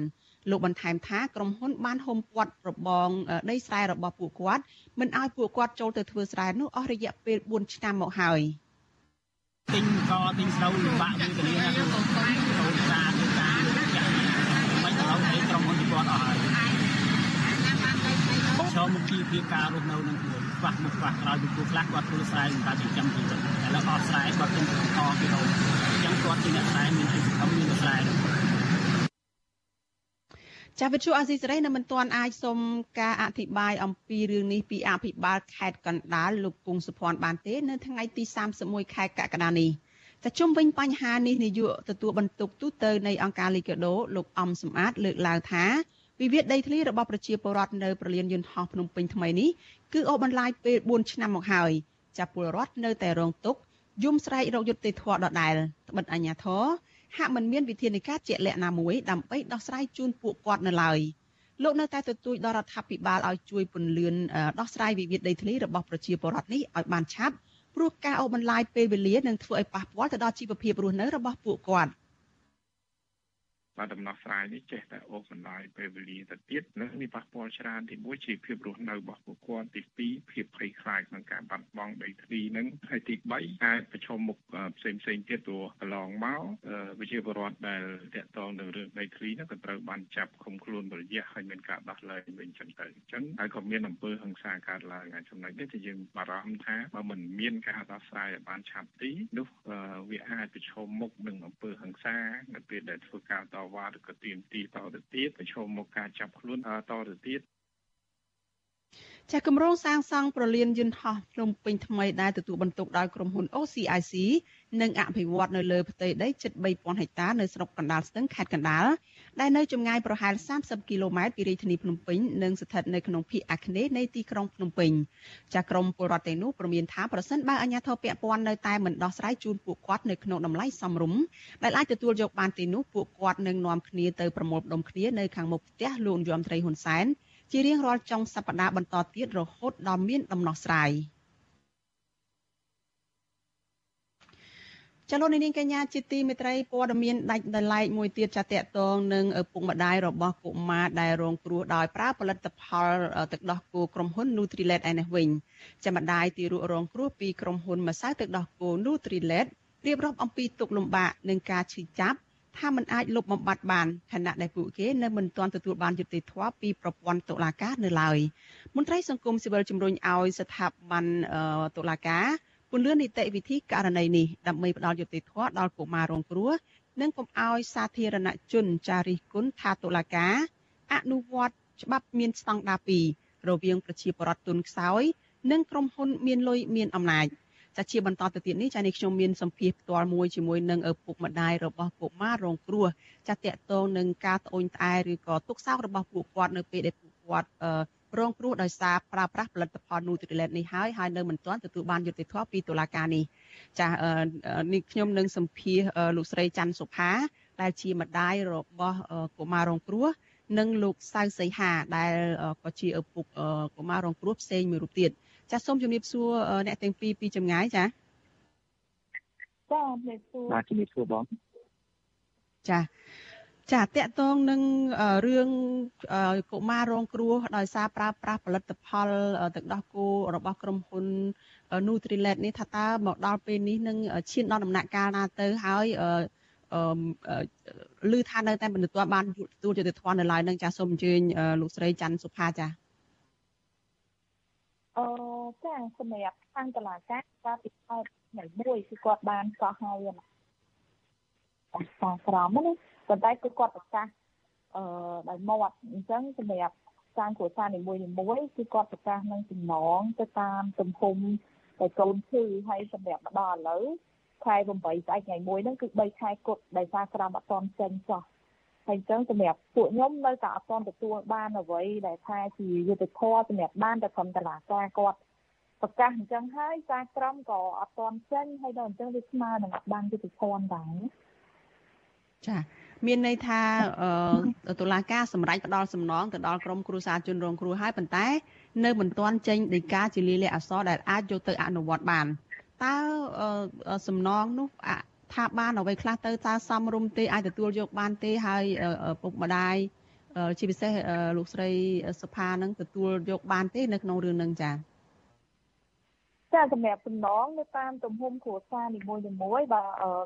[0.50, 3.08] លោកបន្ថែមថាក្រុមហ៊ុនបានហុំព័ទ្ធរបង
[3.50, 4.62] ដីស្រែរបស់ពួកគាត់
[5.00, 8.40] មិនឲ្យពួកគាត់ចូលទៅធ្វើស្រែនោះអស់រយៈពេល4ឆ្នាំមកហើយ
[9.74, 11.58] ទិញកទិញស្រូវលំបាកមួយកលៀន
[12.92, 13.21] ណា
[15.24, 16.72] ទៅសារឲ្យក្រុមហ៊ុនគាត់អស់ហើយ
[18.72, 25.46] ឈរមុខជីវភាពការរស់នៅនឹងខ្លួនខ្វះមុខខ្វះក្រោយពីគូខ្លះគាត់ធ្វើស្រែសម្រាប់ចិញ្ចឹមជីវិតតែឥឡូវអស់ស្រែគាត់ទិញក្នុងកគេហូប
[25.84, 28.16] អញ្ចឹងគាត់ជាអ្នកស្រែមានអីសង្គមមានស្រែហ្នឹង
[30.80, 32.58] ចាវិទ្យុអាស៊ីសេរីនៅមិនទាន់អាចសុំ
[33.00, 38.24] ការអធិប្បាយអំពីរឿងនេះពីអភិបាលខេត្តកណ្ដាលលោកគង់សុភ័ណ្ឌបានទេ នៅថ្ងៃទី
[38.58, 39.70] 31ខែកក្កដានេះ
[40.24, 45.64] តែជុំវិញបញ្ហានេះនាយកទទួលបន្ទុកទូតនៃអង្គការលីកាដូលោកអំសំអាតលើកឡើងថា
[46.20, 49.50] វិវាទដីធ្លីរបស់ប្រជាពលរដ្ឋនៅប្រលានយន្តហោះភ្នំពេញថ្មីនេះ
[49.92, 51.72] គឺអូសបន្លាយពេល4ឆ្នាំមកហើយ
[52.18, 53.60] ចាប់ពលរដ្ឋនៅតែរងទុក្ខ
[54.04, 55.54] យំស្រែករោគយុត្តិធម៌ដដែល
[55.88, 56.64] ត្បិតអញ្ញាធរ
[57.16, 60.98] ហាក់មិនមានវិធានការជាក់លាក់ណាមួយដើម្បីដោះស្រាយជូនពួកគាត់នៅឡើយ
[61.62, 64.14] លោកនៅតែទទូចដល់រដ្ឋាភិបាលឲ្យជួយពន្លឿន
[64.60, 67.36] ដោះស្រាយវិវាទដីធ្លីរបស់ប្រជាពលរដ្ឋនេះឲ្យបានឆាប់
[67.74, 71.90] ព្រោះការអូសបន្លាយពេលវេលានឹងធ្វើឲ្យប៉ះពាល់ទៅដល់ជីវភាពរស់នៅរបស់ពួកគាត់
[73.82, 83.32] បាទដំណោះស្រាយនេះចេះតែអូសបន្លាយពេលវេលាទៅទៀតនិងមានប៉ះពាល់ច្រើនទីមួយជីវភាពរស់នៅរបស់ពួកគាត់ទី2ភាពភ័យខ្លាចក្នុងការបាត់បង់ដីធ្លីនឹងហើយទី3
[83.64, 84.38] អាចប្រឈមមុខ
[84.78, 86.42] ផ្សេងផ្សេងទៀតព្រោះកន្លងមក
[87.00, 87.82] វិជាបរដ្ឋដែល
[88.14, 99.46] តាក់ទងនឹងរឿងដីធ្លីនោះក៏ត្រូវបានចាប់ឃុំខ្លួនរយៈហើយមានការដោះលែងវិញចឹងទៅអញ្ចឹងហើយក៏មានអំពើហិង្សាកើតឡើងហើយចំណុចនេះដែលយើងបារម្ភថាបើមិនមានការដោះស្រាយឲ្យបានឆាប់ទីនោះ
[100.10, 102.16] វាអាចប្រឈមមុខនឹងអំពើហិង្សា
[102.54, 106.58] នៅពេលដែលធ្វើការតវ៉ាឬក៏ទាមទារតទៅទៀតប្រឈមមុខការចាប់ខ្លួន
[106.90, 107.40] តទៅទៀត
[109.30, 114.12] ចាស់គម្រោងសាងសង់ប្រលានយន្តហោះភ្នំពេញថ្មីដែលទទួលបន្ទុកដោយក្រុមហ៊ុន OCIC
[114.80, 118.86] និងអភិវឌ្ឍនៅលើផ្ទៃដីជិត3000ហិកតានៅស្រុកកណ្ដាលស្ទឹងខេត្តកណ្ដាល
[119.40, 124.90] ដែលនៅចម្ងាយប្រហែល30គីឡូម៉ែត្រពីរាជធានីភ្នំពេញនិងស្ថិតនៅក្នុងភូមិអាគ្នេយ៍នៃទីក្រុងភ្នំពេញ
[125.54, 131.20] ចាស់ក្រមពលរដ្ឋទាំងនោះព្រមានថាប្រសិនបើអាជ្ញាធរពាក់ព័ន្ធនៅតែមិនដោះស្រាយជូនពួកគាត់នៅក្នុងតម្លៃសមរម្យ
[131.62, 137.06] ដែលអាចទទួលយកបានទីនោះពួកគាត់នឹងនាំគ្នាទៅប្រមូលផ្ដុំគ្នានៅខាងមុខផ្ទះលោកយមត្រីហ៊ុនសែន
[137.52, 140.90] ជារៀងរាល់ចុងសប្តាហ៍បន្តទៀតរហូតដល់មានដំណោះស្រាយ
[145.10, 152.90] ចលនានាងកញ្ញាជាទីមេត្រីព័ត៌មានដាច់ដោយឡែកមួយទៀតចាតតងនឹងឪពុកម្ដាយរបស់កុមារដែលរងគ្រោះដោយប្រើផលិតផល
[153.32, 155.28] ទឹកដោះគោក្រុមហ៊ុន Nutrilett ឯនេះវិញ
[155.84, 159.46] ចាម្ដាយទីរករងគ្រោះពីក្រុមហ៊ុនម្សៅទឹកដោះគោ Nutrilett
[159.86, 162.18] រៀបរាប់អំពីទុកលំបាកនិងការឈឺចាប់
[162.58, 168.18] ថាมันអាចលុបបំបាត់បានខណៈដែលពួកគេនៅមិនទាន់ទទួលបានយុត្តិធម៌ពីប្រព័ន្ធតុលាការនៅឡើយ
[168.76, 171.04] មន្ត្រីសង្គមស៊ីវិលជំរុញឲ្យស្ថាប័ន
[171.76, 172.26] តុលាការ
[172.70, 176.52] ពន្យល់នីតិវិធីករណីនេះដើម្បីផ្ដល់យុត្តិធម៌ដល់កុមាររងគ្រោះ
[177.00, 180.34] និងកុំឲ្យសាធារណជនចារិះគន់ថាតុលាការ
[180.92, 182.80] អនុវត្តច្បាប់មានស្តង់ដារ
[183.14, 185.02] 2រវាងប្រជាពលរដ្ឋទុនខ្សោយ
[185.50, 187.26] និងក្រុមហ៊ុនមានលុយមានអំណាច។
[187.76, 192.86] ចាជាបន្តទៅទៀតនេះចានេះខ្ញុំមានសម្ភារផ្ទាល់មួយជាមួយនឹងឪពុកម្ដាយរបស់កុមាររងគ្រោះ
[193.28, 197.48] ចាតកតងនឹងការត្អូញត្អែឬក៏ទុកសោករបស់ពួកគាត់នៅពេលដែលពួកគាត់
[198.18, 203.24] រងគ្រោះដោយសារប្រើប្រាស់ផលិតផល Nutrilett នេះហើយហើយនៅមិនទាន់ទទួលបានយុត្តិធម៌ពីតុលាការនេះ
[203.80, 203.88] ចា
[204.72, 205.78] នេះខ្ញុំនឹងសម្ភារ
[206.16, 207.10] លោកស្រីច័ន្ទសុផា
[207.60, 208.98] ដែលជាម្ដាយរបស់
[209.38, 210.08] កុមាររងគ្រោះ
[210.58, 212.14] និងលោកសៅសីហាដែល
[212.62, 213.24] ក៏ជាឪពុក
[213.76, 215.10] កុមាររងគ្រោះផ្សេងមួយរូបទៀត
[215.52, 216.28] ចាសសូមជំរាបសួរ
[216.66, 217.84] អ្នកទាំងពីរពីចម្ងាយចា
[219.70, 221.24] ចាជំរាបសួរបាទជំរាបសួរបង
[222.70, 222.80] ចា
[223.72, 224.60] ចាតកតងនឹង
[225.26, 225.48] រឿង
[226.52, 229.10] កុមាររងគ្រោះដោយសារប្រើប្រាស់ផលិតផល
[229.56, 231.06] ទឹកដោះគោរបស់ក្រុមហ៊ុន
[231.86, 233.96] Nutrilett នេះថាតើមកដល់ពេលនេះនឹង
[234.30, 239.24] ឈានដល់ដំណាក់កាលណាទៅហើយអឺឮថានៅតែមិនទទួលបាន
[239.54, 241.20] ទទួលយុត្តិធម៌នៅឡើយនឹងចាសូមអញ្ជើញ
[241.60, 242.66] លោកស្រីច័ន្ទសុផាចា
[244.98, 245.31] អឺ
[245.64, 248.04] ចាសម្រាប់ខាងតឡាការការពិភព
[248.38, 250.24] នៃមួយគឺគាត់បានកោះហើយណា
[252.00, 252.72] សាក្រមណា
[253.08, 254.06] ប៉ុន្តែគឺគាត់ប្រកាស
[254.76, 254.84] អឺ
[255.28, 256.76] ដោយមាត់អញ្ចឹងសម្រាប់
[257.16, 261.16] សាងគ្រួសារនីមួយនីមួយគឺគាត់ប្រកាសនឹងចំណងទៅតាមទំហំ
[261.80, 263.84] តែកូនឈឺហើយសម្រាប់មកដល់ឥឡូវ
[264.44, 268.22] ខែ8ស្អែកថ្ងៃ1ហ្នឹងគឺ3ខែគត់ដោយសារក្រមអត់តន់ចេញចោះ
[268.86, 275.18] ហើយអញ្ចឹងសម្រាប់ពួកខ្ញុំនៅតែអត់ទាន់ទទួលបានអ្វីដែលថាជាយុទ្ធធម៌សម្រាប់បានតែក្រុមតឡាការគាត់
[275.82, 280.94] ប្រកាសអញ្ចឹងហើយសារក្រមក៏អត់ទាន់ចេញហើយដល់អញ្ចឹងវាស្មើនឹងអត់បានយុទ្ធធម៌ដែរ
[282.48, 282.58] ចា
[283.06, 283.60] មានន័យថា
[284.80, 288.26] តុលាការសម្រេចផ្ដាល់សំណងទៅដល់ក្រមគ្រួសារជនរងគ្រោះហើយប៉ុន្តែ
[288.84, 292.26] នៅមិនទាន់ចេញដីកាជាលាយលក្ខណ៍អក្សរដែលអាចយកទៅអនុវត្តបាន
[292.84, 292.94] តើ
[294.08, 294.68] សំណងនោះ
[295.34, 298.64] ថាបានអ្វីខ្លះទៅតើសមរម្យទេអាចទទួលយកបានទេហើយ
[299.22, 299.76] ពុកម្ដាយ
[300.58, 300.92] ជាពិសេស
[301.36, 301.70] លោកស្រី
[302.20, 304.91] សុផានឹងទទួលយកបានទេនៅក្នុងរឿងនឹងចា៎
[306.54, 309.82] ចាសម្រាប់សំណងនៅតាមទំហំគ្រួសារនីមួយនីមួយបើ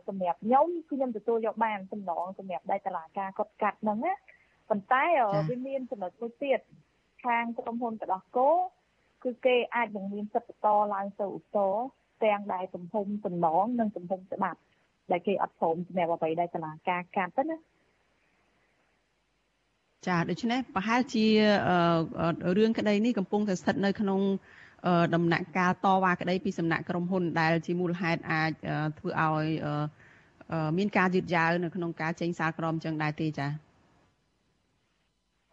[0.09, 4.13] សម្រាប់ខ្ញុំគឺខ្ញុំទទួលយកបានសំណងសម្រាប់ដៃតឡាការគាត់កាត់ហ្នឹងណា
[4.69, 5.05] ប៉ុន្តែ
[5.49, 6.61] វាមានចំណុចមួយទៀត
[7.25, 8.49] ខាងក្រុមហ៊ុនកដោះគោ
[9.25, 11.87] គឺគេអាចនឹងមានសិទ្ធិបន្តឡើងទៅឧទ្ធរណ៍
[12.25, 14.61] ទាំងដែលទំហំសំណងនិងទំហំច្បាប់
[15.11, 17.59] ដែលគេអត់ព្រមសម្រាប់អ្វីដែលតុលាការកាត់ទៅណា
[20.07, 21.25] ចាដូច្នេះប្រហែលជា
[22.59, 24.21] រឿងក្តីនេះកំពុងតែស្ថិតនៅក្នុង
[25.15, 28.53] ដំណាក់កាលតវ៉ាក្តីពីសំណាក់ក្រុមហ៊ុនដែលជាមូលហេតុអាច
[28.99, 29.47] ធ្វើឲ្យ
[30.79, 33.51] មានការយឺតយ៉ាវនៅក្នុងការចេញសារក្រមចឹងដែរទេចា៎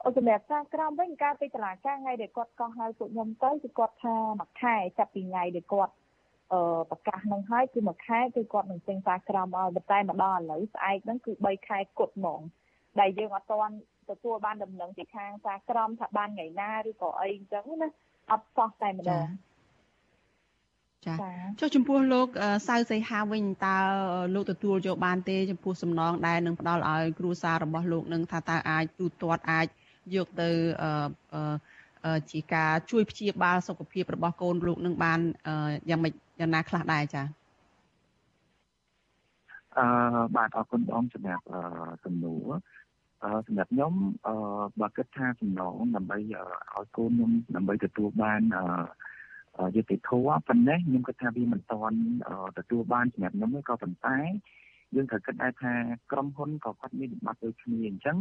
[0.03, 5.93] អូសម្រាប់សារក្រមវិញការពីតឡាការថ្ងៃដែលគាត់កោះហៅពួកខ្ញុំទៅគឺគាត់ថាមួយខែចាប់ពីថ្ងៃដែលគាត់
[6.51, 6.59] អឺ
[6.91, 12.41] ប្រកាសនឹងហើយគឺមួយខែគឺគាត់នឹងចេញសារក្រមឲ្យប៉ុន្តែមកដល់ឥឡូវស្អែកហ្នឹងគឺ3ខែគត់ហ្មង
[12.99, 13.75] ដែលយើងអត់ទាន់
[14.09, 17.89] ទទួលបានដំណឹងពីខាងសារក្រមថាបានថ្ងៃណាឬក៏អីអញ្ចឹងណា
[18.31, 19.27] អត់សោះតែម្ដង
[21.05, 21.15] ចា
[21.59, 22.27] ចុះចំពោះលោក
[22.67, 23.77] សៅសីហាវិញតើ
[24.35, 29.65] លោកទទួលយកបានទេចំពោះសំណងដែលនឹងផ្ដល់ឲ្យគ្រួសាររបស់លោកនឹងថាតើអាចទូទាត់អាច
[30.15, 30.49] យកទៅ
[32.31, 35.19] ជាការជួយព្យាបាលសុខភាពរបស់កូនលោកនឹងបាន
[35.89, 37.25] យ៉ាងម៉េចយ៉ាងណាខ្លះដែរចា៎
[39.77, 39.85] អឺ
[40.35, 41.45] បាទអរគុណបងសម្រាប់
[42.05, 42.57] សំណួរអឺ
[43.47, 43.93] សម្រាប់ខ្ញុំ
[44.27, 44.35] អឺ
[44.81, 51.97] បើគិតថាសំណងដើម្បីឲ្យកូនខ្ញុំដើម្បីទទួលបានអឺយុតិធម៌ប៉ុណ្ណេះខ្ញុំគិតថាវាមិនតាន់
[52.57, 54.17] ទទួលបានសម្រាប់ខ្ញុំទេក៏ប៉ុន្តែ
[54.95, 55.73] យើងត្រូវគិតដែរថា
[56.11, 58.17] ក្រុមហ៊ុនក៏គាត់មានវិបត្តិដូចគ្នាអញ្ចឹង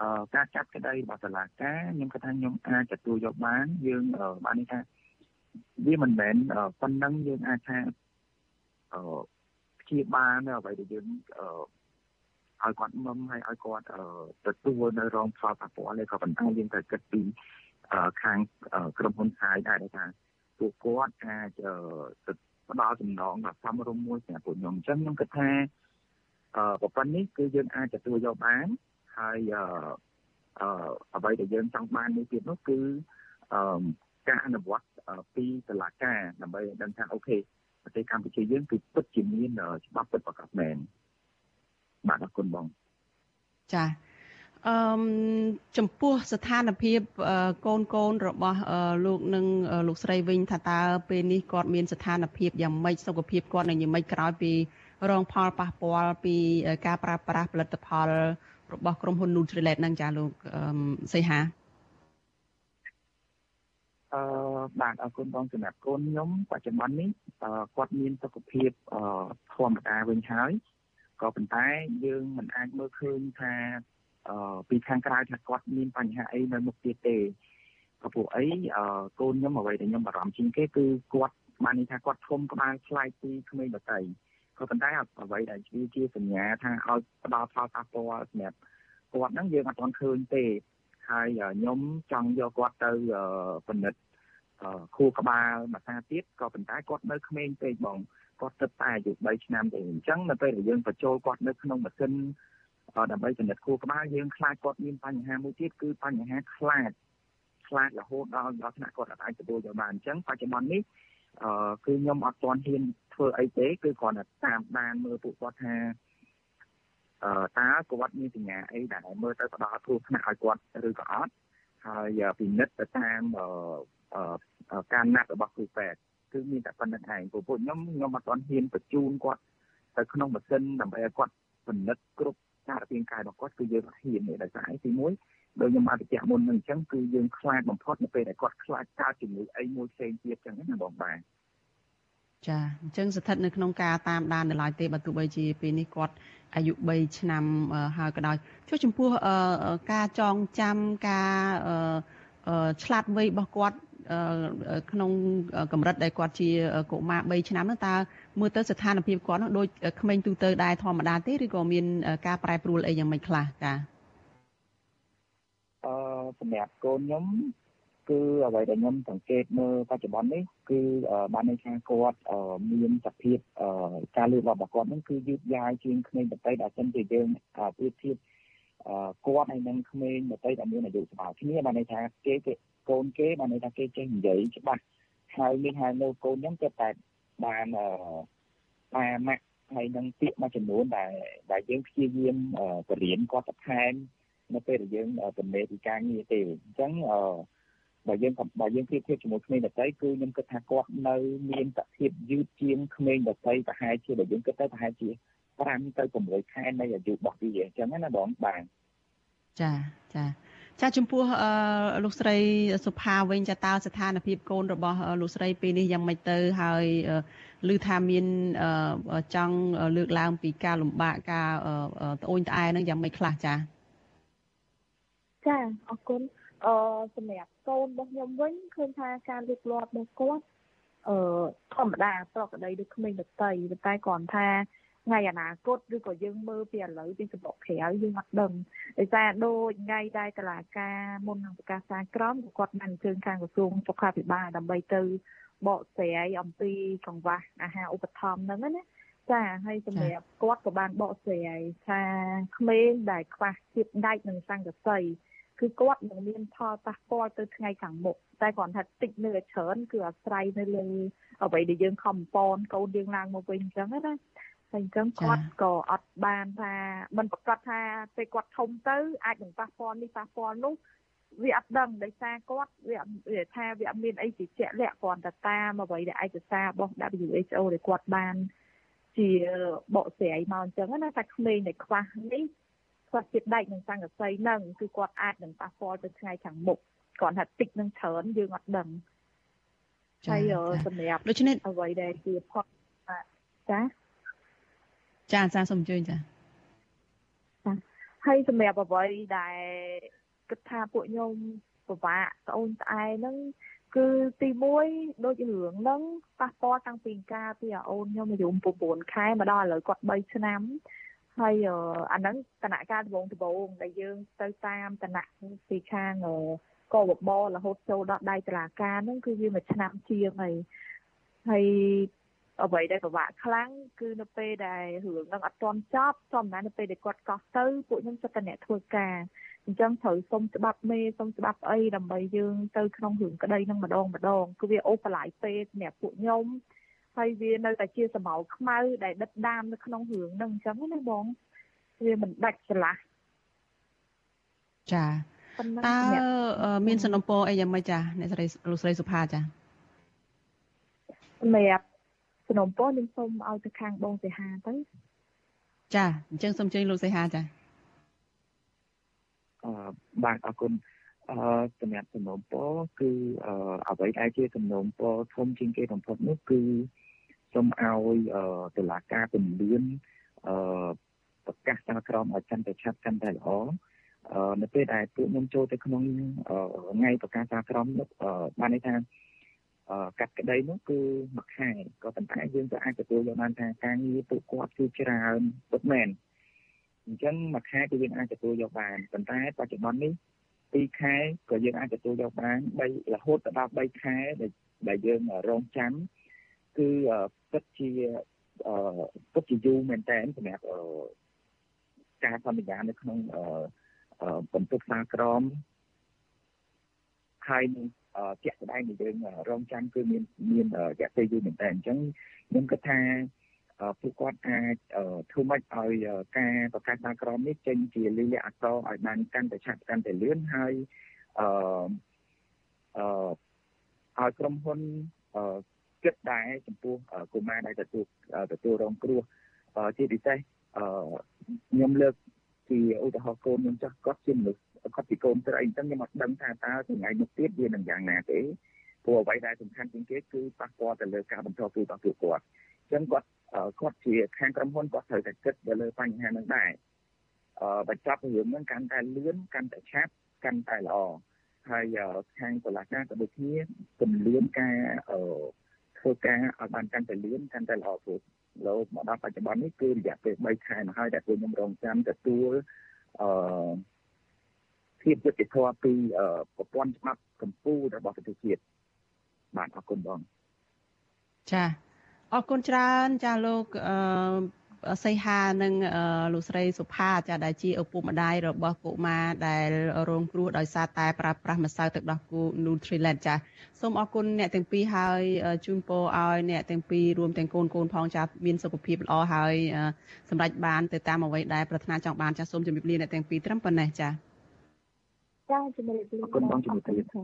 [0.00, 4.04] អឺការចាត់ក្តីរបស់តុលាការខ្ញុំគិតថាខ្ញុំអាចទទួលយកបានយើង
[4.44, 4.80] បាននេះថា
[5.86, 6.34] វាមិនមែន
[6.80, 7.78] ប៉ុណ្ណឹងយើងអាចថា
[8.94, 9.02] អឺ
[9.80, 11.06] ព្យាបាលនៅអ្វីដែលយើង
[11.38, 11.46] អឺ
[12.64, 13.84] ឲ្យគាត់មុំហើយឲ្យគាត់
[14.46, 17.22] ទទួលនៅរងផលប៉ះពាល់នេះក៏ប៉ុន្តែយើងត្រូវគិតពី
[18.22, 18.38] ខាង
[18.98, 20.04] ក្រុមហ៊ុនខាយដែរថា
[20.58, 21.50] ពួកគាត់អាច
[22.70, 25.50] ផ្ដល់ចំណងដល់សមរម្យមួយសម្រាប់ពួកខ្ញុំអញ្ចឹងខ្ញុំគិតថា
[26.56, 28.66] អឺប៉ុណ្ណេះគឺយើងអាចទទួលយកបាន
[29.16, 29.64] ហើយអឺ
[30.60, 32.78] អឺអ្វីដែលយើងចង់បាននេះទៀតនោះគឺ
[33.54, 33.82] អឺ
[34.28, 34.86] ការអនុវត្ត
[35.34, 37.36] ពីតុលាការដើម្បីឲ្យដឹងថាអូខេ
[37.82, 39.50] ប្រទេសកម្ពុជាយើងគឺពិតជាមាន
[39.86, 40.76] ច្បាប់ពិតប្រាកដមែន
[42.08, 42.66] បាទអរគុណបង
[43.74, 43.84] ចា
[44.68, 44.76] អឺ
[45.76, 47.00] ចំពោះស្ថានភាព
[47.66, 48.58] កូនកូនរបស់
[49.04, 49.46] លោកនិង
[49.88, 50.78] លោកស្រីវិញថាតើ
[51.08, 54.52] ពេលនេះគាត់មានស្ថានភាពយ៉ាងម៉េចសុខភាពគាត់នឹងយ៉ាងម៉េចក្រោយពី
[55.10, 56.36] រងផលប៉ះពាល់ពី
[56.86, 58.08] ការប្រើប្រាស់ផលិតផល
[58.72, 60.30] របស់ក្រុមហ៊ុន Nutrilite ហ្នឹងចាលោក
[61.14, 61.40] សីហា
[64.14, 64.22] អឺ
[64.80, 67.08] បាទអរគុណបងសម្រាប់កូនខ្ញុំបច្ចុប្បន្ននេះ
[67.76, 68.70] គាត់មានសុខភាព
[69.54, 70.52] ធម្មតាវិញហើយ
[71.22, 71.66] ក៏ប៉ុន្តែ
[72.04, 73.54] យើងមិនអាចមើលឃើញថា
[74.68, 77.18] ពីខាងក្រៅថាគាត់មានបញ្ហាអីនៅមុខទៀតទេ
[78.00, 78.46] ព្រោះពួកអី
[79.20, 84.00] កូនខ្ញុំអ្វីដែលខ្ញុំបារម្ភជាងគេគឺគាត់បានន័យថាគាត់ធំក្បាលឆ្លៃពីក្មេងដតី
[84.58, 84.88] ក៏ប៉ុន្តែ
[85.22, 88.56] អ្វីដែលជាជាសញ្ញាថាឲ្យផ្ដល់ផលប៉ះពាល់សម្រាប់
[89.12, 90.44] គាត់ហ្នឹងយើងអត់ទាន់ឃើញទេ
[91.10, 91.78] ហើយខ្ញុំ
[92.12, 92.90] ចង់យកគាត់ទៅ
[93.68, 94.00] ពិនិត្យ
[94.96, 97.98] ខួរក្បាលមួយសាទៀតក៏ប៉ុន្តែគាត់នៅក្មេងពេកបង
[98.42, 102.12] គាត់ទឹកតែអាយុ3ឆ្នាំទេអញ្ចឹងនៅពេលដែលយើងបញ្ចូលគាត់នៅក្នុងម៉ាស៊ីន
[103.12, 106.90] ដើម្បីពិនិត្យខួរក្បាលយើងខ្លាចគាត់មានបញ្ហាមួយទៀតគឺបញ្ហាខ្លាច
[107.68, 110.82] ខ្លាចរហូតដល់ដល់ថ្នាក់គាត់អាចទទួលយកបានអញ្ចឹងបច្ចុប្បន្ននេះ
[111.42, 112.82] អឺគឺខ្ញុំអត់ទាន់ហ៊ាន
[113.14, 115.74] ធ្វើអីទេគឺគ្រាន់តែតាមដានមើលពួកគាត់ថា
[117.24, 121.32] អឺតើគាត់មានសញ្ញាអីដែលមើលទៅផ្ដល់គ្រោះថ្នាក់ឲ្យគាត់ឬក៏អត់
[121.86, 126.00] ហើយពិនិត្យទៅតាមអឺការណាត់របស់គ្រូពេទ្យ
[126.32, 129.40] គឺមានតែប៉ុណ្្នឹងឯងពួកខ្ញុំខ្ញុំអត់ទាន់ហ៊ានបញ្ជូនគាត់
[129.96, 131.32] ទៅក្នុងម៉ាស៊ីនដើម្បីឲ្យគាត់
[131.66, 135.12] ពិនិត្យគ្រប់សារពាង្គកាយរបស់គាត់គឺយើងហ៊ានទេដោយសារអីទីមួយ
[135.60, 141.18] ដោយខ្ញុំអតិចមុននឹងអញ្ចឹងគឺយើងខ្លាចបំផុតនៅពេលដែលគាត់ខ្លាចកើតជំងឺអីមួយផ្សេងទៀតអញ្ចឹងណាបងបាទ
[142.48, 146.14] ចាអញ្ចឹងស្ថិតនៅក្នុងការតាមដាននៅឡើយទេបើទោះបីជាពេលនេះគាត់
[146.56, 147.44] អាយុ3ឆ្នាំ
[147.98, 148.36] ហើយក៏ដោយ
[148.68, 149.08] ចុះចំពោះ
[149.92, 150.76] ការចងចាំ
[151.08, 151.36] ការ
[152.84, 153.76] ឆ្លាតវៃរបស់គាត់
[154.90, 155.10] ក្នុង
[155.72, 156.48] កម្រិតដែលគាត់ជា
[156.92, 157.94] កុមារ3ឆ្នាំនោះតើ
[158.40, 159.66] មើលទៅស្ថានភាពគាត់នោះដូច
[160.00, 161.84] ក្មេងទូទៅដែរធម្មតាទេឬក៏មាន
[162.26, 163.72] ការប្រែប្រួលអីយ៉ាងម៉េចខ្លះចា
[165.86, 165.94] អឺ
[166.40, 167.24] សម្រាប់កូនខ្ញុំ
[168.10, 170.80] គឺអ្វីដែលខ្ញុំសង្កេតមើលបច្ចុប្បន្ននេះគឺ
[171.34, 172.18] បានន័យថាគាត់
[172.72, 173.38] មានសភាព
[174.16, 177.26] ការលូតលាស់របស់គាត់ហ្នឹងគឺយឺតយ៉ាវជាងក្មេងដទៃដែលសិនជាយើង
[177.76, 178.16] ប្រៀបធៀប
[179.26, 182.52] គាត់ហើយនឹងក្មេងដទៃដែលមានអាយុស្មើគ្នាបានន័យថាគេគេ
[182.90, 184.82] កូនគេបានន័យថាគេចេះនិយាយច្បាស់
[185.36, 186.90] ហើយនេះហើយនៅកូនខ្ញុំគាត់តែ
[187.44, 187.86] បានអឺ
[188.94, 191.12] ប៉ាម៉ាក់ហើយនឹងពាក្យមួយចំនួនដែល
[191.52, 192.36] ដែលយើងព្យាយាម
[192.88, 193.92] បរៀនគាត់បន្ថែម
[194.54, 195.08] នៅពេលដែលយើង
[195.38, 197.20] ទំនេរពីការងារទេអញ្ចឹងអឺ
[198.08, 201.16] បើយើងបើយើងប្រៀបធៀបជាមួយក្មេងដតីគឺខ្ញុំគិតថាគាត់នៅ
[201.50, 205.08] មានសភាពយឺតជាងក្មេងដតីប្រហែលជាបើយើងគិតទៅប្រហែលជា
[205.54, 208.62] 5ទៅ6ខែនៃអាយុរបស់វាអញ្ចឹងណាបងបាទ
[209.60, 209.72] ចា
[210.14, 210.24] ចា
[210.80, 211.22] ចាចំពោះ
[212.04, 212.36] លោកស្រី
[212.86, 216.84] សុផាវិញចាតើស្ថានភាពកូនរបស់លោកស្រីពេលនេះយ៉ាងម៉េចទៅហើយ
[217.74, 218.26] ឮថាមាន
[219.34, 219.56] ចង់
[219.96, 221.50] លើកឡើងពីការលំបាកការ
[222.22, 223.54] ត្អូញត្អែនឹងយ៉ាងម៉េចខ្លះចា
[225.46, 225.56] ចា
[225.90, 226.22] អរគុណ
[226.64, 226.74] អឺ
[227.16, 230.44] សម្រាប់កូនរបស់ខ្ញុំវិញឃើញថាការលូតលាស់របស់គាត់
[231.08, 231.16] អឺ
[231.74, 234.46] ធម្មតាប្រកដីដូចក្មេងដតីប៉ុន្តែគ្រាន់ថា
[235.06, 238.52] ថ្ងៃអនាគតឬក៏យើងមើលពីឥឡូវពីសម្បកក្រៅយើងអត់ដឹង
[238.98, 245.02] ដោយសារដូចថ្ងៃដែលតឡាការមុននឹងប្រកាសសារក្រមគាត់បានអញ្ជើញខាងក្រសួងសុខាភិបាលដើម្បីទៅ
[245.66, 246.72] បកស្រាយអំពី
[247.06, 248.84] កង្វះអាហារឧបត្ថម្ភហ្នឹងណា
[249.30, 252.02] ចាហើយសម្រាប់គាត់ក៏បានបកស្រាយថា
[252.56, 254.98] ក្មេងដែលខ្វះជាតិដែកនិងសង្កសី
[255.60, 260.88] គឺគាត់នឹងមានផលប៉ះពាល់ទៅថ្ងៃខាងមុខតែគ្រាន់ថាតិចនៅច្រើនគឺអាស្រ័យនៅលើ
[261.44, 264.14] អ្វីដែលយើងខំប៉នកូនយើងឡើងមកវិញអញ្ចឹងណា
[264.72, 266.74] តែអញ្ចឹងគាត់ក៏អត់បានថា
[267.16, 267.80] មិនប្រកាសថា
[268.16, 270.74] ពេលគាត់ធំទៅអាចនឹងប៉ះពាល់នេះប៉ះពាល់នោះ
[271.42, 276.92] វាអត់ដឹងដោយសារគាត់វាថាវាអត់មានអីជាជាក់លាក់គ្រាន់តែតាមអ្វីដែលឯកសាររបស់
[277.22, 278.34] WHO ដែលគាត់បាន
[279.18, 279.28] ជា
[279.96, 282.44] បកស្រាយមកអញ្ចឹងណាថាក្មេងដែលខ្វះនេះ
[283.08, 286.78] ខ្វះជាតិដែកនិងសង្កសីនឹងគឺគាត់អាចនឹងប៉ះពាល់ទៅថ្ងៃខាងមុខ
[287.20, 288.88] គាត់ថាតិចនឹងច្រើនយើងអត់ដឹង
[290.28, 290.52] ហើយ
[290.86, 292.66] សម្រាប់ដូច្នេះអ្វីដែលជាផល
[293.70, 293.80] ចា
[295.34, 296.16] ចាចាសូមអញ្ជើញចា
[298.26, 299.04] ហើយសម្រាប់អ្វី
[299.38, 299.56] ដែល
[300.50, 301.32] គិតថាពួកខ្ញុំ
[301.88, 303.36] ពិបាកត្អូញត្អែហ្នឹង
[303.96, 304.06] គឺ
[304.40, 304.48] ទី
[304.86, 306.00] 1ដូចរឿងហ្នឹង
[306.40, 308.48] ប៉ះពាល់តាំងពីការពីអូនខ្ញុំអាយុ
[308.82, 310.60] 9ខែមកដល់ឥឡូវគាត់3ឆ្នាំ
[311.40, 311.54] ហើយ
[312.12, 315.18] អាហ្នឹងតនការដំបងដំបងដែលយើងទៅតាមតន
[315.68, 316.14] ពីខាង
[316.94, 320.54] កបបរហូតចូលដល់ដៃតឡាការហ្នឹងគឺវាមួយឆ្នាំជាងហើយ
[321.50, 321.66] ហើយ
[322.64, 329.16] អ្វីដែលពិបាកខ្លាំងគឺនៅពេលដែលរឿងនឹងអត់ទាន់ចប់ធម្មតានៅពេលដែលគាត់កោះទៅពួកខ្ញុំចិត្តតែអ្នកធ្វើការ
[329.66, 336.44] អញ្ចឹងត្រូវសុំច្បាប់មេសុំច្បាប់អីដើម្បីយើងទៅក្នុងរឿងក្តីនឹងម្ដងម្ដងគឺវាអូបឡាយពេកសម្រាប់ពួកខ្ញុំ
[337.16, 341.24] ហើយវានៅតែជាសម្ោខ្មៅដែលដិតដាមនៅក្នុងរឿងហ្នឹងអញ្ចឹងណាបង
[342.04, 342.96] វាមិនដាច់ស្រឡះ
[344.92, 345.06] ចា
[345.86, 345.96] តើ
[346.86, 349.40] មានសំណពរអីយ៉ាងម៉េចចាអ្នកស្រីលោកស្រីសុផាចា
[351.40, 351.91] សម្រាប់
[352.52, 354.74] សំណពរខ្ញុំសូមឲ្យទៅខាងបងសេហាទៅ
[355.94, 357.42] ចាអញ្ចឹងសូមជើញលោកសេហាចា
[359.64, 359.72] អឺ
[360.24, 360.72] បាទអរគុណ
[361.30, 361.36] អឺ
[361.80, 363.10] សម្រាប់សំណូមពរគឺ
[363.46, 363.54] អឺ
[363.88, 366.60] អ្វីដែលជាសំណូមពរធំជាងគេបំផុតនោះគឺ
[367.54, 368.18] សូមឲ្យ
[368.76, 369.74] តុលាការពន្យា
[370.46, 370.54] អឺ
[371.46, 373.48] ប្រកាសសារក្រមឲ្យកាន់តែឆាប់កាន់តែល្អ
[374.62, 376.02] នៅពេលដែលពួកខ្ញុំចូលទៅក្នុង
[376.98, 378.08] ថ្ងៃប្រកាសសារក្រមនោះ
[378.60, 378.94] បានន័យថា
[380.18, 381.00] កាត់ក្តីនោះគឺ
[381.36, 381.70] មួយខែ
[382.02, 385.40] ក៏ប៉ុន្តែយើងក៏អាចទទួលយកបានថាការងារពួកគាត់គឺច្រើន
[385.72, 386.08] ពិតមែន
[387.06, 390.12] អញ្ចឹងមួយខែគឺយើងអាចទទួលយកបានប៉ុន្តែបច្ចុប្បន្ននេះ
[390.60, 391.14] 2ខែ
[391.50, 394.16] ក៏យើងអាចទទួលយកបាន3រហូតដល់3ខែ
[394.88, 395.92] ដែលយើងរងចាំ
[396.78, 396.88] គឺ
[397.52, 397.90] ពិតជា
[399.32, 400.62] ពិតជាយូរមែនតើសម្រាប់
[402.24, 403.18] ការសន្យានៅក្នុង
[404.52, 405.42] បន្ទប់សាក្រម
[407.48, 407.86] ហើយនឹង
[408.42, 409.16] ជាក់ស្ដែងដែលយើង
[409.48, 411.98] រងចាំគឺមានមានរយៈពេលយូរមែនតើអញ្ចឹង
[412.48, 412.98] ខ្ញុំគិតថា
[414.00, 414.76] ពួកគាត់អាច
[415.32, 416.06] ធ្វើម៉េចឲ្យ
[416.38, 420.74] ការប្រកាសសាក្រមនេះចេញជាលិលាអក្សរឲ្យបានកាន់តែឆាប់កាន់តែលឿនហើយ
[421.40, 421.46] អឺ
[422.98, 423.06] អឺ
[424.20, 424.80] ឲ្យក្រុមហ៊ុន
[425.36, 425.58] អឺ
[426.04, 426.96] គិតដែរចំពោះ
[427.32, 428.04] កុមារដែលទទួល
[428.52, 429.20] ទទួលរងគ្រោះ
[429.96, 430.38] ជាពិសេស
[430.76, 430.84] អឺ
[431.70, 432.14] ខ្ញុំលើក
[432.70, 434.62] ជាឧទាហរណ៍កូនខ្ញុំចាស់គាត់ជាមនុស្ស
[434.94, 438.40] គាត់ពីកូនស្រីអញ្ចឹងខ្ញុំអត់ដឹងថាតើថ្ងៃនេះទៀតវានឹងយ៉ាងណាទេ
[439.04, 443.28] ព្រោះអ្វីដែលសំខាន់ជាងគេគឺប៉ះពាល់ទៅលើការបន្តទូរបស់ពួកគាត់អញ្ចឹងគាត់
[443.80, 446.70] គាត់ជាខាងក្រុមហ៊ុនគាត់ត្រូវតែគិតទៅលើបញ្ហានឹងដែរ
[447.60, 450.12] អឺបញ្ចប់រឿងហ្នឹងកាន់តែលឿនកាន់តែឆាប់
[450.44, 450.96] កាន់តែល្អ
[451.70, 451.84] ហើយ
[452.38, 453.54] ខាងតុលាការក៏ដូចគ្នា
[453.98, 454.76] ពន្លឿនការ
[455.10, 455.20] អឺ
[455.98, 458.20] ធ្វើការឲ្យបានកាន់តែលឿនកាន់តែល្អព្រោះ
[458.66, 462.52] លោកមកដល់បច្ចុប្បន្ននេះគឺរយៈពេល3ខែមកហើយដែលពួកខ្ញុំរងចាំទទួល
[463.20, 463.28] អឺ
[465.02, 465.92] ភាពយុត្តិធម៌ពី
[466.56, 468.60] ប្រព័ន្ធច្បាប់កម្ពុជារបស់ប្រទេសជាតិ
[469.56, 470.20] បាទអរគុណបង
[471.52, 471.64] ចា
[472.34, 475.74] អរគុណច្រើនចាលោកអឺសីហានិង
[476.34, 479.68] លោកស្រីសុផាចាដែលជាឪពុកម្ដាយរបស់កុមារដែល
[480.08, 483.34] រងគ្រោះដោយសារតែប្រើប្រាស់ម្សៅទឹកដោះគោ Nutrilett ចា
[483.80, 485.22] សូមអរគុណអ្នកទាំងពីរហើយ
[485.66, 489.54] ជូនពរឲ្យអ្នកទាំងពីររួមទាំងកូនកូនផងចាមានសុខភាពល្អហើយ
[490.30, 494.08] សម្រេចបានទៅតាមអ្វីដែលប្រាថ្នាចង់បានចាសូមជម្រាបលាអ្នកទាំងពីរត្រឹមប៉ុណ្ណេះចា
[495.50, 497.22] ចាជម្រាបលាអរគុណបងជម្រាបលា